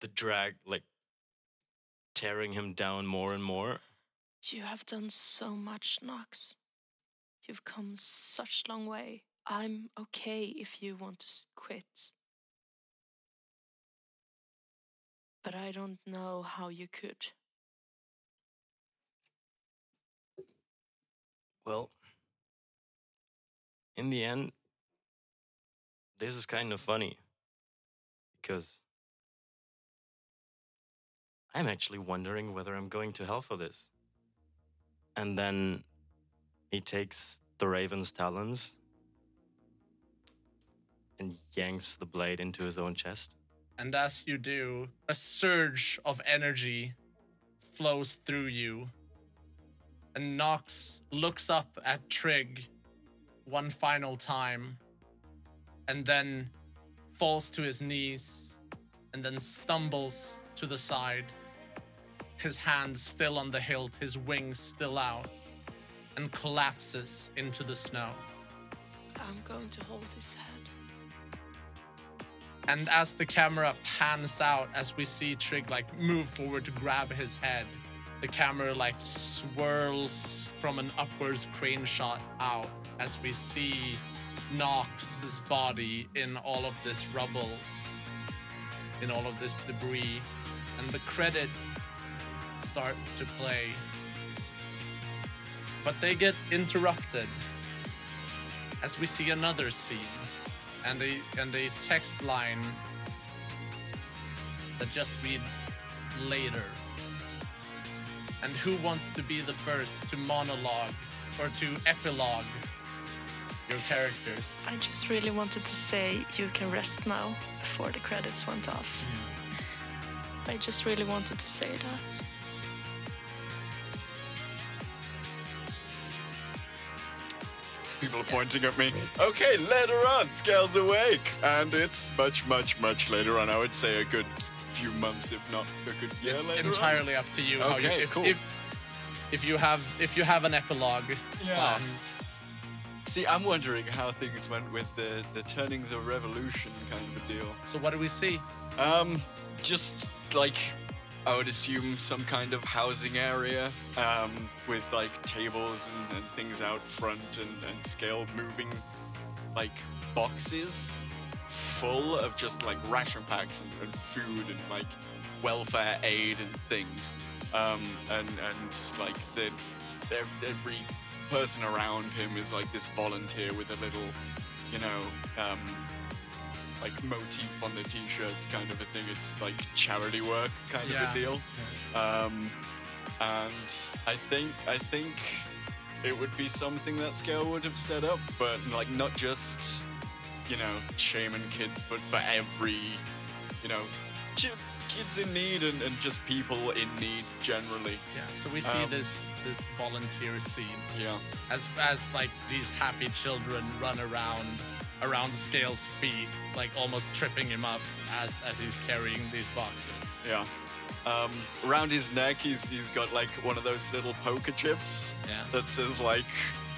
the 0.00 0.08
drag 0.08 0.54
like 0.64 0.84
tearing 2.14 2.54
him 2.54 2.72
down 2.72 3.06
more 3.06 3.34
and 3.34 3.44
more. 3.44 3.80
You 4.44 4.62
have 4.62 4.86
done 4.86 5.10
so 5.10 5.50
much, 5.50 5.98
Nox. 6.00 6.56
You've 7.46 7.66
come 7.66 7.92
such 7.98 8.64
a 8.66 8.72
long 8.72 8.86
way. 8.86 9.24
I'm 9.46 9.90
okay 10.00 10.44
if 10.44 10.82
you 10.82 10.96
want 10.96 11.18
to 11.18 11.46
quit. 11.54 12.12
But 15.42 15.54
I 15.54 15.72
don't 15.72 15.98
know 16.06 16.42
how 16.42 16.68
you 16.68 16.86
could. 16.88 17.16
Well, 21.64 21.90
in 23.96 24.10
the 24.10 24.24
end, 24.24 24.52
this 26.18 26.36
is 26.36 26.46
kind 26.46 26.72
of 26.72 26.80
funny 26.80 27.18
because 28.40 28.78
I'm 31.54 31.68
actually 31.68 31.98
wondering 31.98 32.54
whether 32.54 32.74
I'm 32.74 32.88
going 32.88 33.12
to 33.14 33.26
hell 33.26 33.42
for 33.42 33.56
this. 33.56 33.88
And 35.16 35.38
then 35.38 35.84
he 36.70 36.80
takes 36.80 37.40
the 37.58 37.68
raven's 37.68 38.10
talons 38.10 38.74
and 41.18 41.38
yanks 41.52 41.96
the 41.96 42.06
blade 42.06 42.40
into 42.40 42.64
his 42.64 42.78
own 42.78 42.94
chest. 42.94 43.36
And 43.78 43.94
as 43.94 44.24
you 44.26 44.38
do, 44.38 44.88
a 45.08 45.14
surge 45.14 45.98
of 46.04 46.20
energy 46.26 46.94
flows 47.74 48.18
through 48.24 48.46
you. 48.46 48.90
And 50.14 50.36
Nox 50.36 51.02
looks 51.10 51.48
up 51.48 51.78
at 51.84 52.08
Trig 52.10 52.68
one 53.44 53.70
final 53.70 54.16
time 54.16 54.76
and 55.88 56.04
then 56.04 56.50
falls 57.14 57.50
to 57.50 57.62
his 57.62 57.82
knees 57.82 58.56
and 59.12 59.24
then 59.24 59.38
stumbles 59.38 60.38
to 60.56 60.66
the 60.66 60.78
side. 60.78 61.24
His 62.36 62.56
hand 62.56 62.96
still 62.98 63.38
on 63.38 63.50
the 63.50 63.60
hilt, 63.60 63.96
his 64.00 64.18
wings 64.18 64.58
still 64.58 64.98
out, 64.98 65.28
and 66.16 66.30
collapses 66.32 67.30
into 67.36 67.62
the 67.62 67.74
snow. 67.74 68.10
I'm 69.16 69.40
going 69.44 69.68
to 69.70 69.84
hold 69.84 70.04
his 70.14 70.34
head. 70.34 70.51
And 72.68 72.88
as 72.88 73.14
the 73.14 73.26
camera 73.26 73.74
pans 73.98 74.40
out, 74.40 74.68
as 74.74 74.96
we 74.96 75.04
see 75.04 75.34
Trig 75.34 75.68
like 75.70 75.86
move 75.98 76.26
forward 76.28 76.64
to 76.66 76.70
grab 76.72 77.12
his 77.12 77.36
head, 77.36 77.66
the 78.20 78.28
camera 78.28 78.72
like 78.72 78.94
swirls 79.02 80.48
from 80.60 80.78
an 80.78 80.92
upwards 80.96 81.48
crane 81.54 81.84
shot 81.84 82.20
out 82.38 82.70
as 83.00 83.18
we 83.20 83.32
see 83.32 83.96
Nox's 84.56 85.40
body 85.48 86.08
in 86.14 86.36
all 86.36 86.64
of 86.64 86.78
this 86.84 87.04
rubble, 87.14 87.50
in 89.00 89.10
all 89.10 89.26
of 89.26 89.38
this 89.40 89.56
debris, 89.56 90.20
and 90.78 90.88
the 90.90 91.00
credit 91.00 91.48
start 92.60 92.94
to 93.18 93.24
play. 93.38 93.70
But 95.84 96.00
they 96.00 96.14
get 96.14 96.36
interrupted 96.52 97.26
as 98.84 99.00
we 99.00 99.06
see 99.06 99.30
another 99.30 99.70
scene 99.70 99.98
and 100.86 101.00
a 101.02 101.20
and 101.40 101.54
a 101.54 101.70
text 101.86 102.22
line 102.22 102.62
that 104.78 104.90
just 104.92 105.14
reads 105.22 105.70
later. 106.28 106.64
And 108.42 108.52
who 108.56 108.76
wants 108.78 109.12
to 109.12 109.22
be 109.22 109.40
the 109.40 109.52
first 109.52 110.08
to 110.08 110.16
monologue 110.16 110.94
or 111.38 111.48
to 111.60 111.68
epilogue 111.86 112.50
your 113.70 113.78
characters? 113.88 114.64
I 114.68 114.74
just 114.76 115.08
really 115.08 115.30
wanted 115.30 115.64
to 115.64 115.74
say 115.74 116.26
you 116.36 116.48
can 116.52 116.70
rest 116.70 117.06
now 117.06 117.34
before 117.60 117.90
the 117.90 118.00
credits 118.00 118.46
went 118.46 118.68
off. 118.68 119.04
Mm. 119.04 120.52
I 120.54 120.56
just 120.56 120.84
really 120.84 121.04
wanted 121.04 121.38
to 121.38 121.46
say 121.46 121.68
that. 121.68 122.24
People 128.02 128.20
are 128.20 128.24
pointing 128.24 128.64
at 128.64 128.76
me. 128.76 128.92
Okay, 129.20 129.56
later 129.58 129.94
on, 130.18 130.28
Scale's 130.32 130.74
awake. 130.74 131.20
And 131.44 131.72
it's 131.72 132.10
much, 132.18 132.44
much, 132.48 132.78
much 132.80 133.10
later 133.10 133.38
on. 133.38 133.48
I 133.48 133.56
would 133.56 133.72
say 133.72 134.00
a 134.00 134.04
good 134.04 134.26
few 134.72 134.90
months, 135.00 135.30
if 135.30 135.52
not 135.52 135.64
a 135.84 136.00
good 136.00 136.10
year 136.20 136.34
it's 136.34 136.48
later 136.48 136.62
on. 136.62 136.66
entirely 136.74 137.14
up 137.14 137.24
to 137.36 137.42
you. 137.42 137.60
how 137.60 137.76
you 137.78 137.86
Okay, 137.86 138.02
if, 138.02 138.10
cool. 138.10 138.24
If, 138.24 138.36
if 139.30 139.44
you 139.44 139.56
have 139.56 139.80
if 140.00 140.16
you 140.16 140.24
have 140.24 140.42
an 140.44 140.52
epilogue, 140.52 141.04
Yeah. 141.46 141.54
planned, 141.54 141.82
See, 143.04 143.24
I'm 143.26 143.44
wondering 143.44 143.84
how 143.84 144.10
things 144.10 144.48
went 144.50 144.72
with 144.72 144.86
the, 144.96 145.22
the 145.34 145.42
turning 145.42 145.84
the 145.90 145.98
revolution 146.00 146.72
kind 146.90 147.04
of 147.16 147.22
a 147.24 147.28
deal. 147.32 147.46
so 147.66 147.78
what 147.78 147.92
do 147.92 147.98
we 148.00 148.08
see? 148.08 148.40
Um, 148.78 149.20
just 149.60 150.08
like 150.34 150.56
I 151.24 151.36
would 151.36 151.46
assume 151.46 151.98
some 151.98 152.24
kind 152.24 152.52
of 152.52 152.64
housing 152.64 153.16
area, 153.16 153.70
um, 153.96 154.48
with 154.66 154.84
like 154.92 155.22
tables 155.22 155.88
and, 155.94 156.16
and 156.16 156.24
things 156.24 156.60
out 156.60 156.80
front 156.80 157.38
and, 157.40 157.50
and 157.70 157.86
scale 157.86 158.26
moving 158.36 158.68
like 159.54 159.70
boxes 160.14 161.00
full 161.48 162.18
of 162.18 162.34
just 162.36 162.64
like 162.64 162.78
ration 162.90 163.22
packs 163.28 163.60
and, 163.62 163.70
and 163.82 163.94
food 163.94 164.46
and 164.48 164.58
like 164.70 164.86
welfare 165.42 165.96
aid 166.02 166.38
and 166.40 166.56
things. 166.62 167.14
Um, 167.54 167.82
and 168.10 168.28
and 168.28 168.98
like 168.98 169.16
the 169.34 169.46
ev- 170.16 170.44
every 170.48 170.78
person 171.30 171.62
around 171.64 172.12
him 172.14 172.36
is 172.36 172.52
like 172.52 172.70
this 172.72 172.88
volunteer 172.88 173.52
with 173.52 173.70
a 173.70 173.84
little, 173.84 174.08
you 174.72 174.78
know, 174.78 175.02
um, 175.38 175.60
like 176.82 177.02
motif 177.04 177.48
on 177.62 177.74
the 177.74 177.82
t-shirts 177.84 178.46
kind 178.46 178.70
of 178.70 178.80
a 178.80 178.84
thing. 178.86 179.04
It's 179.10 179.40
like 179.40 179.54
charity 179.74 180.20
work 180.20 180.50
kind 180.68 180.88
Yeah. 180.90 181.10
of 181.10 181.16
a 181.16 181.18
deal. 181.20 181.40
Um, 181.94 182.50
and 183.20 183.52
I 184.06 184.14
think 184.30 184.50
I 184.68 184.78
think 184.78 185.14
it 186.04 186.18
would 186.18 186.36
be 186.36 186.48
something 186.48 186.96
that 186.96 187.14
Scale 187.14 187.44
would 187.50 187.64
have 187.64 187.76
set 187.76 188.02
up, 188.04 188.18
but 188.38 188.58
like 188.72 188.90
not 188.90 189.16
just 189.16 189.84
you 190.48 190.56
know 190.56 190.74
shaman 190.96 191.42
kids, 191.50 191.82
but 191.88 192.00
for 192.00 192.20
every 192.34 192.78
you 193.62 193.68
know 193.68 193.82
kids 194.88 195.16
in 195.16 195.32
need 195.32 195.62
and, 195.62 195.80
and 195.82 195.98
just 196.00 196.22
people 196.26 196.70
in 196.72 196.88
need 197.00 197.24
generally. 197.42 197.96
Yeah. 198.14 198.26
So 198.26 198.50
we 198.50 198.60
see 198.60 198.82
Um, 198.82 198.90
this 198.90 199.26
this 199.46 199.60
volunteer 199.78 200.38
scene. 200.40 200.66
Yeah. 201.00 201.16
as 201.50 201.68
as 201.80 202.12
like 202.12 202.30
these 202.50 202.70
happy 202.78 203.08
children 203.10 203.64
run 203.80 203.98
around 204.00 204.46
around 205.02 205.32
Scale's 205.32 205.86
feet, 206.00 206.28
like 206.56 206.70
almost 206.78 207.04
tripping 207.14 207.46
him 207.48 207.64
up 207.64 207.80
as 208.22 208.40
as 208.48 208.58
he's 208.60 208.76
carrying 208.86 209.20
these 209.32 209.48
boxes. 209.56 210.22
Yeah. 210.28 210.44
Um, 211.04 211.30
around 211.66 211.90
his 211.90 212.14
neck, 212.14 212.36
he's 212.36 212.68
he's 212.68 212.88
got 212.90 213.12
like 213.12 213.28
one 213.44 213.56
of 213.58 213.64
those 213.64 213.92
little 213.92 214.14
poker 214.24 214.52
chips 214.52 215.14
Yeah. 215.28 215.42
that 215.52 215.68
says 215.68 216.00
like 216.00 216.24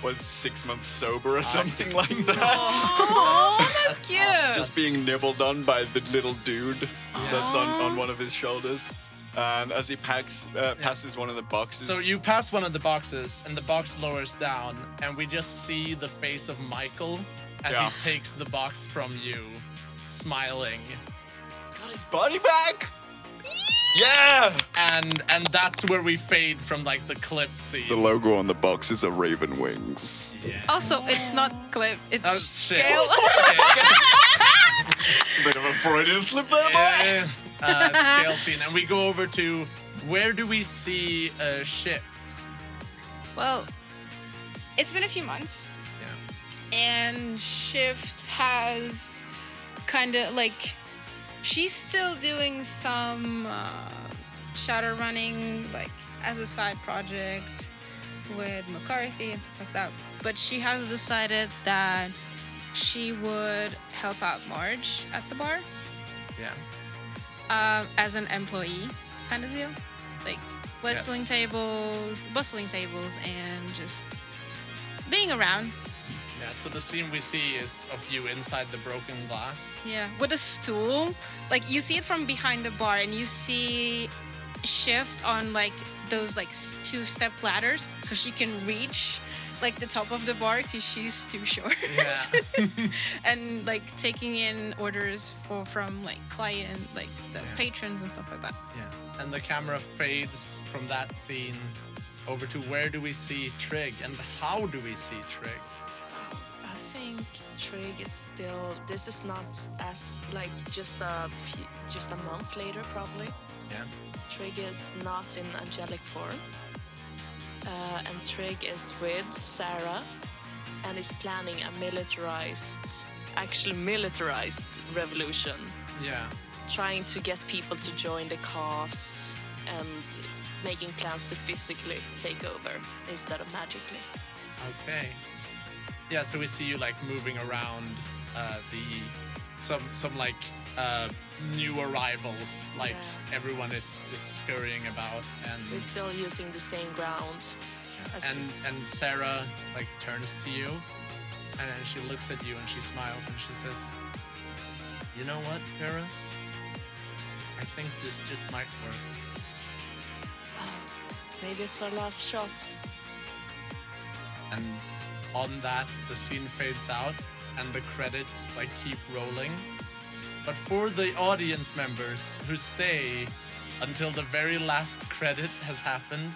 was 0.03 0.17
six 0.19 0.67
months 0.67 0.89
sober 0.89 1.37
or 1.37 1.43
something 1.43 1.93
like 2.03 2.09
that. 2.27 2.37
Oh, 2.41 3.85
that's 3.87 4.07
cute. 4.07 4.21
Just 4.55 4.75
being 4.77 5.05
nibbled 5.05 5.41
on 5.43 5.63
by 5.65 5.85
the 5.85 6.01
little 6.13 6.35
dude 6.45 6.89
that's 7.31 7.55
on, 7.55 7.69
on 7.83 7.97
one 7.97 8.11
of 8.11 8.19
his 8.19 8.33
shoulders. 8.33 8.95
And 9.37 9.73
as 9.73 9.89
he 9.89 9.97
packs, 9.97 10.47
uh, 10.57 10.75
passes 10.81 11.17
one 11.17 11.29
of 11.29 11.35
the 11.37 11.43
boxes. 11.43 11.89
So 11.89 11.99
you 12.09 12.21
pass 12.21 12.53
one 12.53 12.63
of 12.65 12.73
the 12.73 12.79
boxes, 12.79 13.43
and 13.47 13.57
the 13.57 13.63
box 13.63 13.99
lowers 13.99 14.35
down, 14.37 14.77
and 15.03 15.17
we 15.17 15.27
just 15.27 15.65
see 15.65 15.95
the 15.95 16.07
face 16.07 16.49
of 16.49 16.57
Michael 16.69 17.19
as 17.65 17.73
Yeah. 17.73 17.91
he 17.91 18.11
takes 18.13 18.31
the 18.31 18.45
box 18.45 18.87
from 18.87 19.19
you, 19.21 19.43
smiling. 20.15 20.81
got 21.81 21.91
his 21.91 22.05
body 22.05 22.39
back. 22.39 22.89
Yeah. 23.97 24.53
And 24.77 25.23
and 25.29 25.47
that's 25.49 25.85
where 25.89 26.03
we 26.03 26.17
fade 26.17 26.59
from 26.59 26.83
like 26.85 27.07
the 27.07 27.15
clip 27.17 27.57
scene. 27.57 27.89
The 27.89 27.97
logo 27.97 28.37
on 28.37 28.47
the 28.47 28.55
box 28.55 28.91
is 28.91 29.05
a 29.05 29.11
raven 29.11 29.59
wings. 29.61 30.35
yeah. 30.45 30.63
Also, 30.69 30.97
it's 31.05 31.33
not 31.33 31.53
clip. 31.71 31.99
It's 32.11 32.25
Oh, 32.27 32.35
scale. 32.37 33.07
It's 35.27 35.39
a 35.41 35.45
bit 35.45 35.57
of 35.57 35.65
a 35.65 35.73
Freudian 35.75 36.23
slip 36.23 36.49
there, 36.49 36.63
boy. 36.65 36.71
Yeah, 36.79 37.27
uh, 37.63 38.21
scale 38.23 38.33
scene, 38.37 38.59
and 38.65 38.73
we 38.75 38.85
go 38.87 39.07
over 39.07 39.27
to 39.27 39.67
where 40.09 40.33
do 40.33 40.47
we 40.47 40.63
see 40.63 41.31
a 41.41 41.65
shift? 41.65 42.05
well, 43.37 43.65
it's 44.79 44.93
been 44.93 45.03
a 45.05 45.09
few 45.09 45.23
months, 45.25 45.67
Yeah. 46.01 46.79
and 46.79 47.39
Shift 47.41 48.23
has 48.23 49.21
kind 49.87 50.15
of 50.15 50.35
like 50.35 50.73
she's 51.43 51.73
still 51.73 52.15
doing 52.17 52.65
some 52.65 53.47
uh, 53.47 53.91
shadow 54.55 54.95
running, 54.97 55.71
like 55.73 55.91
as 56.23 56.39
a 56.39 56.47
side 56.47 56.77
project 56.85 57.69
with 58.37 58.67
McCarthy 58.69 59.33
and 59.33 59.41
stuff 59.43 59.61
like 59.61 59.73
that. 59.73 59.91
But 60.23 60.39
she 60.39 60.59
has 60.61 60.89
decided 60.89 61.49
that 61.65 62.11
she 62.73 63.13
would 63.13 63.71
help 64.01 64.23
out 64.23 64.41
Marge 64.49 65.05
at 65.13 65.29
the 65.29 65.35
bar 65.37 65.59
Yeah. 66.41 66.51
um, 67.51 67.87
as 67.99 68.15
an 68.17 68.27
employee, 68.29 68.89
kind 69.29 69.45
of 69.45 69.51
deal. 69.53 69.69
like 70.25 70.39
whistling 70.83 71.25
tables, 71.25 72.27
bustling 72.35 72.67
tables, 72.67 73.17
and 73.25 73.75
just 73.75 74.05
being 75.11 75.31
around. 75.33 75.71
Yeah, 76.45 76.53
so 76.53 76.69
the 76.69 76.81
scene 76.81 77.11
we 77.11 77.21
see 77.21 77.55
is 77.57 77.87
of 77.93 78.01
you 78.13 78.27
inside 78.27 78.67
the 78.71 78.77
broken 78.79 79.15
glass. 79.29 79.81
Yeah, 79.87 80.09
with 80.21 80.33
a 80.33 80.37
stool. 80.37 81.15
Like 81.51 81.63
you 81.71 81.81
see 81.81 81.97
it 81.97 82.05
from 82.05 82.27
behind 82.27 82.65
the 82.65 82.71
bar, 82.73 82.97
and 82.99 83.15
you 83.15 83.25
see 83.25 84.11
shift 84.63 85.25
on 85.27 85.53
like 85.55 85.73
those 86.11 86.37
like 86.37 86.51
two 86.85 87.05
step 87.05 87.33
ladders, 87.43 87.89
so 88.03 88.15
she 88.15 88.31
can 88.31 88.51
reach 88.67 89.21
like 89.63 89.77
the 89.77 89.87
top 89.87 90.11
of 90.13 90.27
the 90.27 90.35
bar 90.35 90.59
because 90.61 90.85
she's 90.85 91.25
too 91.25 91.45
short. 91.47 91.75
Yeah. 91.97 92.21
and 93.25 93.65
like 93.67 93.97
taking 93.97 94.37
in 94.37 94.75
orders 94.79 95.33
for 95.49 95.65
from 95.65 96.05
like 96.05 96.19
client, 96.29 96.79
like 96.95 97.09
the 97.33 97.39
Yeah. 97.41 97.55
patrons 97.57 98.03
and 98.03 98.11
stuff 98.11 98.31
like 98.31 98.43
that. 98.43 98.55
yeah. 98.77 99.23
And 99.23 99.33
the 99.33 99.41
camera 99.41 99.79
fades 99.79 100.61
from 100.71 100.87
that 100.89 101.17
scene 101.17 101.57
over 102.29 102.45
to 102.47 102.59
where 102.69 102.91
do 102.91 103.01
we 103.01 103.13
see 103.13 103.51
Trig 103.59 103.95
and 104.05 104.15
how 104.41 104.67
do 104.67 104.79
we 104.81 104.95
see 104.95 105.17
Trig? 105.31 105.61
Trig 107.59 108.01
is 108.01 108.13
still. 108.13 108.75
This 108.87 109.09
is 109.09 109.25
not 109.25 109.47
as 109.81 110.21
like 110.33 110.51
just 110.71 110.97
a 111.01 111.29
few, 111.37 111.65
just 111.89 112.13
a 112.13 112.17
month 112.31 112.57
later, 112.57 112.83
probably. 112.93 113.29
Yeah. 113.71 113.85
Trig 114.29 114.59
is 114.59 114.93
not 115.05 115.37
in 115.37 115.47
angelic 115.61 116.01
form. 116.01 116.39
Uh, 117.67 117.99
and 118.11 118.25
Trig 118.25 118.65
is 118.65 118.93
with 119.01 119.33
Sarah 119.33 120.03
and 120.87 120.99
is 120.99 121.11
planning 121.23 121.57
a 121.63 121.71
militarized, 121.81 123.07
actually 123.37 123.77
militarized 123.77 124.67
revolution, 124.95 125.57
Yeah. 126.03 126.29
trying 126.69 127.05
to 127.05 127.21
get 127.21 127.43
people 127.49 127.77
to 127.77 127.97
join 127.97 128.29
the 128.29 128.37
cause 128.39 129.33
and 129.79 130.05
making 130.63 130.93
plans 130.99 131.27
to 131.31 131.35
physically 131.37 132.01
take 132.19 132.45
over 132.45 132.73
instead 133.11 133.41
of 133.41 133.51
magically. 133.53 134.01
Okay. 134.83 135.09
Yeah, 136.11 136.23
so 136.23 136.39
we 136.39 136.47
see 136.47 136.65
you 136.65 136.77
like 136.77 136.95
moving 137.09 137.37
around 137.39 137.87
uh, 138.37 138.59
the 138.71 138.99
some 139.61 139.81
some 139.93 140.17
like 140.19 140.35
uh, 140.77 141.09
new 141.57 141.81
arrivals, 141.81 142.67
like 142.79 142.91
Yeah. 143.31 143.37
everyone 143.37 143.73
is, 143.73 144.05
is 144.13 144.19
scurrying 144.19 144.83
about 144.93 145.23
and 145.51 145.63
We're 145.73 145.81
still 145.81 146.13
using 146.13 146.51
the 146.53 146.61
same 146.61 146.91
ground. 146.93 147.47
and 148.29 148.39
and 148.67 148.87
Sarah 148.87 149.43
like 149.75 149.89
turns 149.99 150.37
to 150.45 150.51
you 150.51 150.69
and 151.59 151.67
then 151.71 151.83
she 151.85 152.01
looks 152.11 152.31
at 152.31 152.45
you 152.47 152.55
and 152.57 152.69
she 152.69 152.81
smiles 152.81 153.27
and 153.27 153.37
she 153.47 153.55
says, 153.55 153.77
"You 155.17 155.25
know 155.25 155.39
what, 155.49 155.61
Sarah? 155.79 156.07
I 157.61 157.65
think 157.77 157.89
this 158.03 158.19
just 158.29 158.51
might 158.53 158.69
work." 158.85 159.01
Maybe 161.43 161.63
it's 161.63 161.81
our 161.83 161.91
last 161.91 162.21
shot. 162.21 162.75
And 164.53 164.65
on 165.35 165.51
that, 165.63 165.87
the 166.09 166.17
scene 166.17 166.47
fades 166.59 166.89
out 166.89 167.15
and 167.59 167.73
the 167.73 167.81
credits 167.83 168.49
like 168.57 168.69
keep 168.83 168.99
rolling. 169.15 169.53
But 170.47 170.55
for 170.55 170.91
the 170.91 171.15
audience 171.17 171.75
members 171.77 172.37
who 172.47 172.57
stay 172.57 173.27
until 173.81 174.11
the 174.11 174.23
very 174.23 174.59
last 174.59 175.09
credit 175.11 175.51
has 175.63 175.81
happened, 175.81 176.33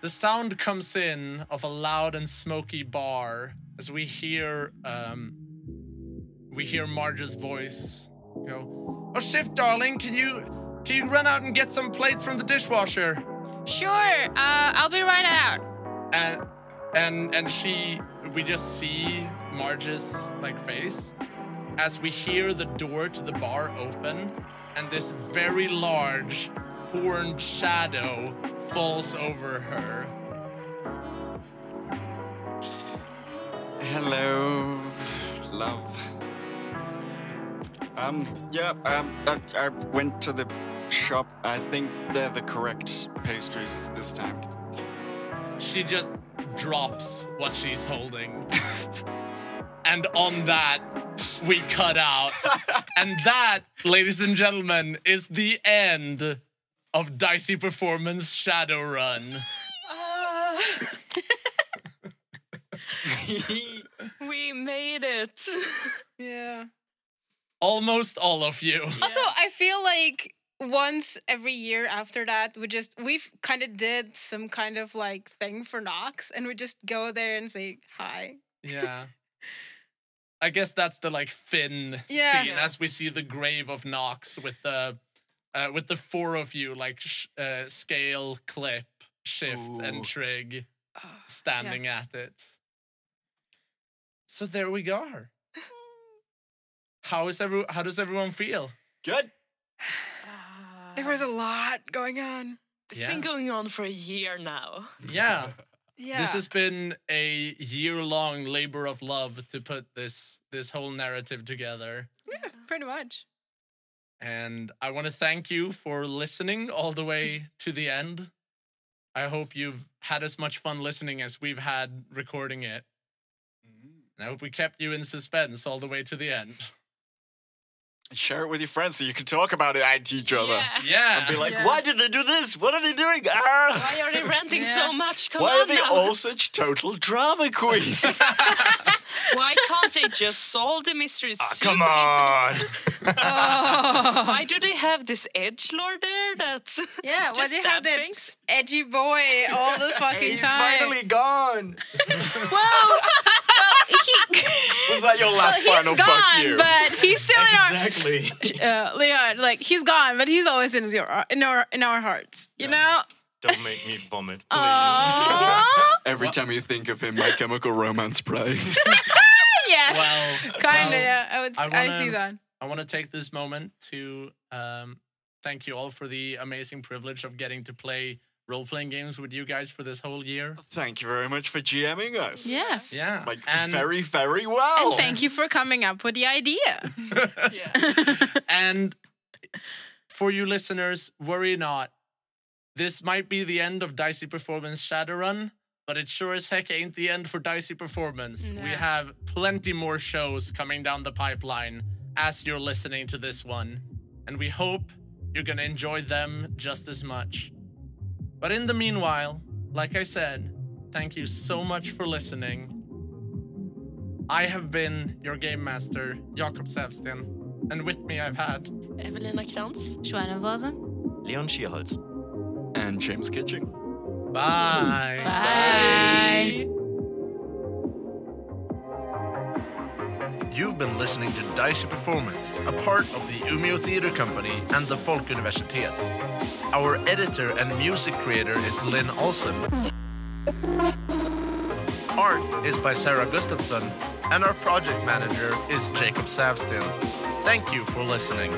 the 0.00 0.10
sound 0.10 0.58
comes 0.58 0.94
in 0.94 1.44
of 1.50 1.64
a 1.64 1.68
loud 1.68 2.14
and 2.14 2.28
smoky 2.28 2.82
bar 2.82 3.52
as 3.78 3.90
we 3.90 4.04
hear 4.04 4.72
um, 4.84 5.34
we 6.52 6.64
hear 6.64 6.86
Marge's 6.86 7.34
voice 7.34 8.10
go, 8.46 9.12
"Oh, 9.14 9.20
shift, 9.20 9.54
darling, 9.54 9.98
can 9.98 10.14
you 10.14 10.44
can 10.84 10.96
you 10.96 11.04
run 11.06 11.26
out 11.26 11.42
and 11.42 11.54
get 11.54 11.72
some 11.72 11.90
plates 11.90 12.22
from 12.22 12.38
the 12.38 12.44
dishwasher?" 12.44 13.22
Sure, 13.64 13.90
uh, 14.36 14.72
I'll 14.74 14.88
be 14.88 15.02
right 15.02 15.26
out. 15.26 15.60
and 16.12 16.42
and 16.94 17.34
and 17.34 17.50
she 17.50 18.00
we 18.34 18.42
just 18.42 18.78
see 18.78 19.28
Marge's 19.52 20.30
like 20.40 20.58
face 20.66 21.14
as 21.78 22.00
we 22.00 22.10
hear 22.10 22.52
the 22.52 22.64
door 22.64 23.08
to 23.08 23.22
the 23.22 23.32
bar 23.32 23.70
open 23.78 24.32
and 24.76 24.90
this 24.90 25.12
very 25.32 25.68
large 25.68 26.50
horned 26.92 27.40
shadow 27.40 28.34
falls 28.70 29.14
over 29.14 29.60
her 29.60 30.06
Hello, 33.92 34.78
love. 35.50 35.80
Um, 37.96 38.26
yeah, 38.52 38.74
um, 38.84 39.12
I, 39.26 39.40
I 39.56 39.68
went 39.68 40.20
to 40.22 40.32
the 40.32 40.46
shop. 40.90 41.26
I 41.42 41.58
think 41.70 41.90
they're 42.12 42.28
the 42.28 42.42
correct 42.42 43.08
pastries 43.24 43.90
this 43.94 44.12
time. 44.12 44.40
she 45.58 45.82
just 45.82 46.12
drops 46.58 47.26
what 47.38 47.52
she's 47.54 47.84
holding. 47.84 48.46
And 49.84 50.06
on 50.08 50.44
that 50.44 50.80
we 51.46 51.58
cut 51.60 51.96
out. 51.96 52.32
And 52.96 53.16
that 53.24 53.60
ladies 53.84 54.20
and 54.20 54.36
gentlemen 54.36 54.98
is 55.04 55.28
the 55.28 55.58
end 55.64 56.40
of 56.92 57.16
dicey 57.16 57.56
performance 57.56 58.34
shadowrun 58.34 59.36
Ah, 59.90 60.60
we 64.28 64.52
made 64.52 65.04
it. 65.04 65.40
Yeah. 66.18 66.64
almost 67.60 68.18
all 68.18 68.42
of 68.44 68.62
you. 68.62 68.82
Also, 68.82 69.20
I 69.36 69.48
feel 69.52 69.82
like 69.82 70.34
once 70.60 71.18
every 71.28 71.52
year 71.52 71.86
after 71.86 72.24
that, 72.26 72.56
we 72.56 72.66
just 72.66 72.94
we've 73.02 73.30
kind 73.42 73.62
of 73.62 73.76
did 73.76 74.16
some 74.16 74.48
kind 74.48 74.76
of 74.78 74.94
like 74.94 75.30
thing 75.40 75.64
for 75.64 75.80
Nox, 75.80 76.30
and 76.30 76.46
we 76.46 76.54
just 76.54 76.78
go 76.86 77.12
there 77.12 77.36
and 77.36 77.50
say 77.50 77.78
hi. 77.96 78.36
Yeah. 78.62 79.06
I 80.40 80.50
guess 80.50 80.72
that's 80.72 80.98
the 81.00 81.10
like 81.10 81.30
Finn 81.30 82.00
Yeah. 82.08 82.44
scene 82.44 82.56
as 82.56 82.78
we 82.78 82.86
see 82.88 83.08
the 83.08 83.22
grave 83.22 83.68
of 83.68 83.84
Nox 83.84 84.38
with 84.38 84.60
the 84.62 84.98
uh, 85.54 85.68
with 85.72 85.88
the 85.88 85.96
four 85.96 86.36
of 86.36 86.54
you 86.54 86.74
like 86.74 87.00
sh- 87.00 87.26
uh, 87.36 87.64
scale, 87.68 88.38
clip, 88.46 88.84
shift, 89.24 89.58
Ooh. 89.58 89.80
and 89.80 90.04
trig 90.04 90.66
Ah, 90.96 91.22
standing 91.28 91.86
at 91.86 92.14
it. 92.14 92.44
So 94.26 94.46
there 94.46 94.70
we 94.70 94.82
go. 94.82 95.06
How 97.04 97.28
is 97.28 97.40
every 97.40 97.64
How 97.68 97.82
does 97.82 97.98
everyone 97.98 98.30
feel? 98.32 98.70
Good. 99.04 99.30
There 101.02 101.08
was 101.08 101.20
a 101.20 101.26
lot 101.26 101.90
going 101.92 102.18
on. 102.18 102.58
It's 102.90 103.00
Yeah. 103.00 103.08
been 103.08 103.20
going 103.20 103.50
on 103.50 103.68
for 103.68 103.84
a 103.84 103.88
year 103.90 104.38
now. 104.38 104.88
Yeah, 105.08 105.52
Yeah. 105.96 106.20
this 106.20 106.32
has 106.32 106.48
been 106.48 106.96
a 107.08 107.54
year 107.58 108.02
long 108.02 108.44
labor 108.44 108.86
of 108.86 109.02
love 109.02 109.48
to 109.48 109.60
put 109.60 109.94
this 109.94 110.40
this 110.50 110.70
whole 110.70 110.90
narrative 110.90 111.44
together. 111.44 112.08
yeah, 112.30 112.48
pretty 112.66 112.84
much. 112.86 113.26
And 114.20 114.72
I 114.80 114.90
want 114.90 115.06
to 115.06 115.12
thank 115.12 115.50
you 115.50 115.72
for 115.72 116.06
listening 116.06 116.70
all 116.70 116.92
the 116.92 117.04
way 117.04 117.48
to 117.60 117.70
the 117.72 117.88
end. 117.90 118.30
I 119.14 119.28
hope 119.28 119.54
you've 119.54 119.84
had 120.00 120.22
as 120.22 120.38
much 120.38 120.58
fun 120.58 120.80
listening 120.80 121.20
as 121.22 121.40
we've 121.40 121.58
had 121.58 122.04
recording 122.10 122.62
it. 122.62 122.84
Mm-hmm. 123.66 123.88
And 124.16 124.26
I 124.26 124.30
hope 124.30 124.40
we 124.42 124.50
kept 124.50 124.80
you 124.80 124.92
in 124.92 125.04
suspense 125.04 125.66
all 125.66 125.78
the 125.78 125.86
way 125.86 126.02
to 126.02 126.16
the 126.16 126.30
end. 126.32 126.56
Share 128.12 128.44
it 128.44 128.48
with 128.48 128.60
your 128.62 128.68
friends 128.68 128.96
so 128.96 129.04
you 129.04 129.12
can 129.12 129.26
talk 129.26 129.52
about 129.52 129.76
it 129.76 129.82
at 129.82 130.10
each 130.14 130.32
other. 130.32 130.54
Yeah. 130.54 130.78
Yeah. 130.82 131.18
And 131.18 131.28
be 131.28 131.36
like, 131.36 131.52
Yeah. 131.52 131.66
why 131.66 131.82
did 131.82 131.98
they 131.98 132.08
do 132.08 132.22
this? 132.24 132.56
What 132.56 132.72
are 132.74 132.80
they 132.80 132.94
doing? 132.94 133.20
Ah! 133.30 133.92
Why 133.94 134.00
are 134.00 134.10
they 134.12 134.22
ranting 134.22 134.62
Yeah. 134.62 134.74
so 134.74 134.92
much? 134.94 135.28
Come 135.28 135.42
Why 135.42 135.52
on 135.56 135.60
are 135.60 135.66
they 135.66 135.74
now. 135.76 135.90
all 135.90 136.14
such 136.14 136.52
total 136.52 136.94
drama 136.94 137.50
queens? 137.50 138.00
Why 139.34 139.54
can't 139.66 139.92
they 139.92 140.08
just 140.08 140.38
solve 140.48 140.84
the 140.84 140.94
mysteries? 140.94 141.36
Ah, 141.38 141.50
super 141.52 141.70
come 141.70 141.82
on. 141.82 142.54
Oh. 143.08 144.24
Why 144.26 144.44
do 144.48 144.58
they 144.58 144.72
have 144.74 145.04
this 145.04 145.28
edge 145.34 145.70
lord 145.74 146.00
there? 146.00 146.36
That's 146.36 146.80
Yeah, 147.04 147.32
why 147.32 147.36
Just 147.36 147.50
they 147.50 147.56
have 147.56 147.64
stab 147.66 147.84
that 147.84 147.96
things. 147.98 148.36
edgy 148.48 148.84
boy 148.84 149.22
all 149.54 149.78
the 149.78 149.90
fucking 149.98 150.30
He's 150.30 150.40
time? 150.40 150.70
He's 150.72 150.78
finally 150.80 151.02
gone. 151.04 151.76
well, 152.52 153.00
well, 154.30 154.40
he, 154.42 154.92
Was 154.94 155.02
that 155.02 155.18
your 155.20 155.32
last 155.32 155.64
well, 155.64 155.76
final 155.76 155.94
he's 155.94 156.04
fuck 156.04 156.34
gone, 156.34 156.42
you? 156.44 156.56
but 156.56 156.98
he's 157.00 157.20
still 157.20 157.42
Exactly. 157.42 158.30
in 158.54 158.60
our 158.62 158.84
uh, 158.94 158.96
Leon. 158.96 159.38
Like 159.38 159.60
he's 159.60 159.82
gone, 159.82 160.16
but 160.18 160.28
he's 160.28 160.46
always 160.46 160.74
in 160.74 160.84
his 160.84 160.94
in 160.94 161.42
our 161.42 161.66
in 161.72 161.82
our 161.82 162.00
hearts. 162.00 162.48
You 162.58 162.68
know. 162.68 163.00
Don't 163.40 163.62
make 163.62 163.86
me 163.86 163.96
vomit, 164.10 164.40
please. 164.50 164.58
Aww. 164.58 165.62
Every 166.06 166.28
time 166.30 166.50
you 166.50 166.60
think 166.60 166.88
of 166.88 167.00
him, 167.00 167.14
My 167.14 167.30
Chemical 167.30 167.70
Romance 167.70 168.20
plays. 168.20 168.76
yes. 169.68 169.94
Well, 169.96 170.52
kind 170.54 170.84
of. 170.86 170.90
well, 170.90 171.00
yeah, 171.00 171.28
I 171.30 171.40
would. 171.42 171.56
I 171.58 171.62
s- 171.66 171.68
I, 171.72 171.86
wanna- 171.86 171.98
see 172.04 172.08
that. 172.10 172.34
I 172.60 172.66
want 172.66 172.80
to 172.80 172.86
take 172.86 173.12
this 173.12 173.32
moment 173.32 173.70
to 173.92 174.30
um, 174.50 174.98
thank 175.44 175.68
you 175.68 175.74
all 175.76 175.90
for 175.92 176.08
the 176.08 176.36
amazing 176.40 176.82
privilege 176.82 177.22
of 177.22 177.36
getting 177.36 177.62
to 177.64 177.72
play 177.72 178.18
role 178.48 178.64
playing 178.64 178.88
games 178.88 179.18
with 179.20 179.32
you 179.32 179.44
guys 179.44 179.70
for 179.70 179.82
this 179.82 180.00
whole 180.00 180.24
year. 180.24 180.56
Thank 180.70 181.02
you 181.02 181.08
very 181.08 181.28
much 181.28 181.50
for 181.50 181.60
GMing 181.60 182.16
us. 182.16 182.50
Yes. 182.50 182.94
Yeah. 182.96 183.22
Like, 183.26 183.38
and, 183.46 183.70
very, 183.70 184.00
very 184.00 184.46
well. 184.46 184.92
And 184.92 184.98
thank 184.98 185.20
you 185.22 185.28
for 185.28 185.48
coming 185.48 185.84
up 185.84 186.02
with 186.02 186.14
the 186.14 186.26
idea. 186.26 186.90
yeah. 187.52 188.26
and 188.48 188.96
for 190.08 190.30
you 190.30 190.46
listeners, 190.46 191.12
worry 191.20 191.56
not. 191.56 191.90
this 192.74 193.02
might 193.02 193.28
be 193.28 193.44
the 193.44 193.60
end 193.60 193.82
of 193.82 193.94
Dicey 193.96 194.26
Performance 194.26 194.80
Shadowrun, 194.80 195.50
but 195.86 195.98
it 195.98 196.08
sure 196.08 196.32
as 196.32 196.48
heck 196.48 196.70
ain't 196.70 196.94
the 196.94 197.10
end 197.10 197.28
for 197.28 197.38
Dicey 197.40 197.74
Performance. 197.74 198.50
We 198.62 198.70
have 198.70 199.12
plenty 199.26 199.72
more 199.72 199.98
shows 199.98 200.52
coming 200.52 200.82
down 200.82 201.02
the 201.02 201.12
pipeline 201.12 201.82
as 202.16 202.46
you're 202.46 202.60
listening 202.60 203.06
to 203.08 203.18
this 203.18 203.44
one, 203.44 203.80
and 204.26 204.38
we 204.38 204.48
hope 204.48 204.92
you're 205.34 205.44
gonna 205.44 205.62
enjoy 205.62 206.02
them 206.02 206.54
just 206.56 206.88
as 206.88 207.02
much. 207.04 207.52
But 208.40 208.52
in 208.52 208.66
the 208.66 208.74
meanwhile, 208.74 209.42
like 209.72 209.96
I 209.96 210.02
said, 210.02 210.54
thank 210.92 211.16
you 211.16 211.26
so 211.26 211.64
much 211.64 211.90
for 211.90 212.06
listening. 212.06 212.74
I 214.30 214.46
have 214.46 214.70
been 214.70 215.16
your 215.22 215.36
game 215.36 215.64
master, 215.64 216.18
Jakob 216.34 216.66
Sävsten, 216.66 217.70
and 217.70 217.82
with 217.82 218.00
me 218.00 218.20
I've 218.20 218.36
had 218.36 218.68
Evelina 218.98 219.44
Krantz. 219.44 219.96
Schweinevasen. 219.98 221.24
Leon 221.24 221.48
Schierholz. 221.48 221.96
And 222.76 223.00
James 223.00 223.30
Kitching. 223.30 223.66
Bye. 224.32 225.22
Bye. 225.24 226.77
You've 230.52 230.78
been 230.78 230.98
listening 230.98 231.32
to 231.34 231.42
Dicey 231.54 231.86
Performance, 231.86 232.52
a 232.66 232.72
part 232.72 233.04
of 233.14 233.26
the 233.28 233.38
Umeå 233.50 233.78
Theatre 233.78 234.10
Company 234.10 234.62
and 234.70 234.86
the 234.86 234.96
Folkuniversitet. 234.96 235.92
Our 236.72 236.96
editor 237.08 237.56
and 237.58 237.76
music 237.78 238.14
creator 238.14 238.54
is 238.54 238.84
Lynn 238.86 239.08
Olsen. 239.10 239.54
Art 242.10 242.66
is 242.66 242.76
by 242.76 242.92
Sarah 242.92 243.26
Gustafsson, 243.26 243.90
and 244.32 244.42
our 244.42 244.54
project 244.54 245.04
manager 245.04 245.54
is 245.70 245.90
Jakob 245.90 246.26
Sävsten. 246.26 246.82
Thank 247.44 247.72
you 247.72 247.84
for 247.86 248.02
listening. 248.02 248.52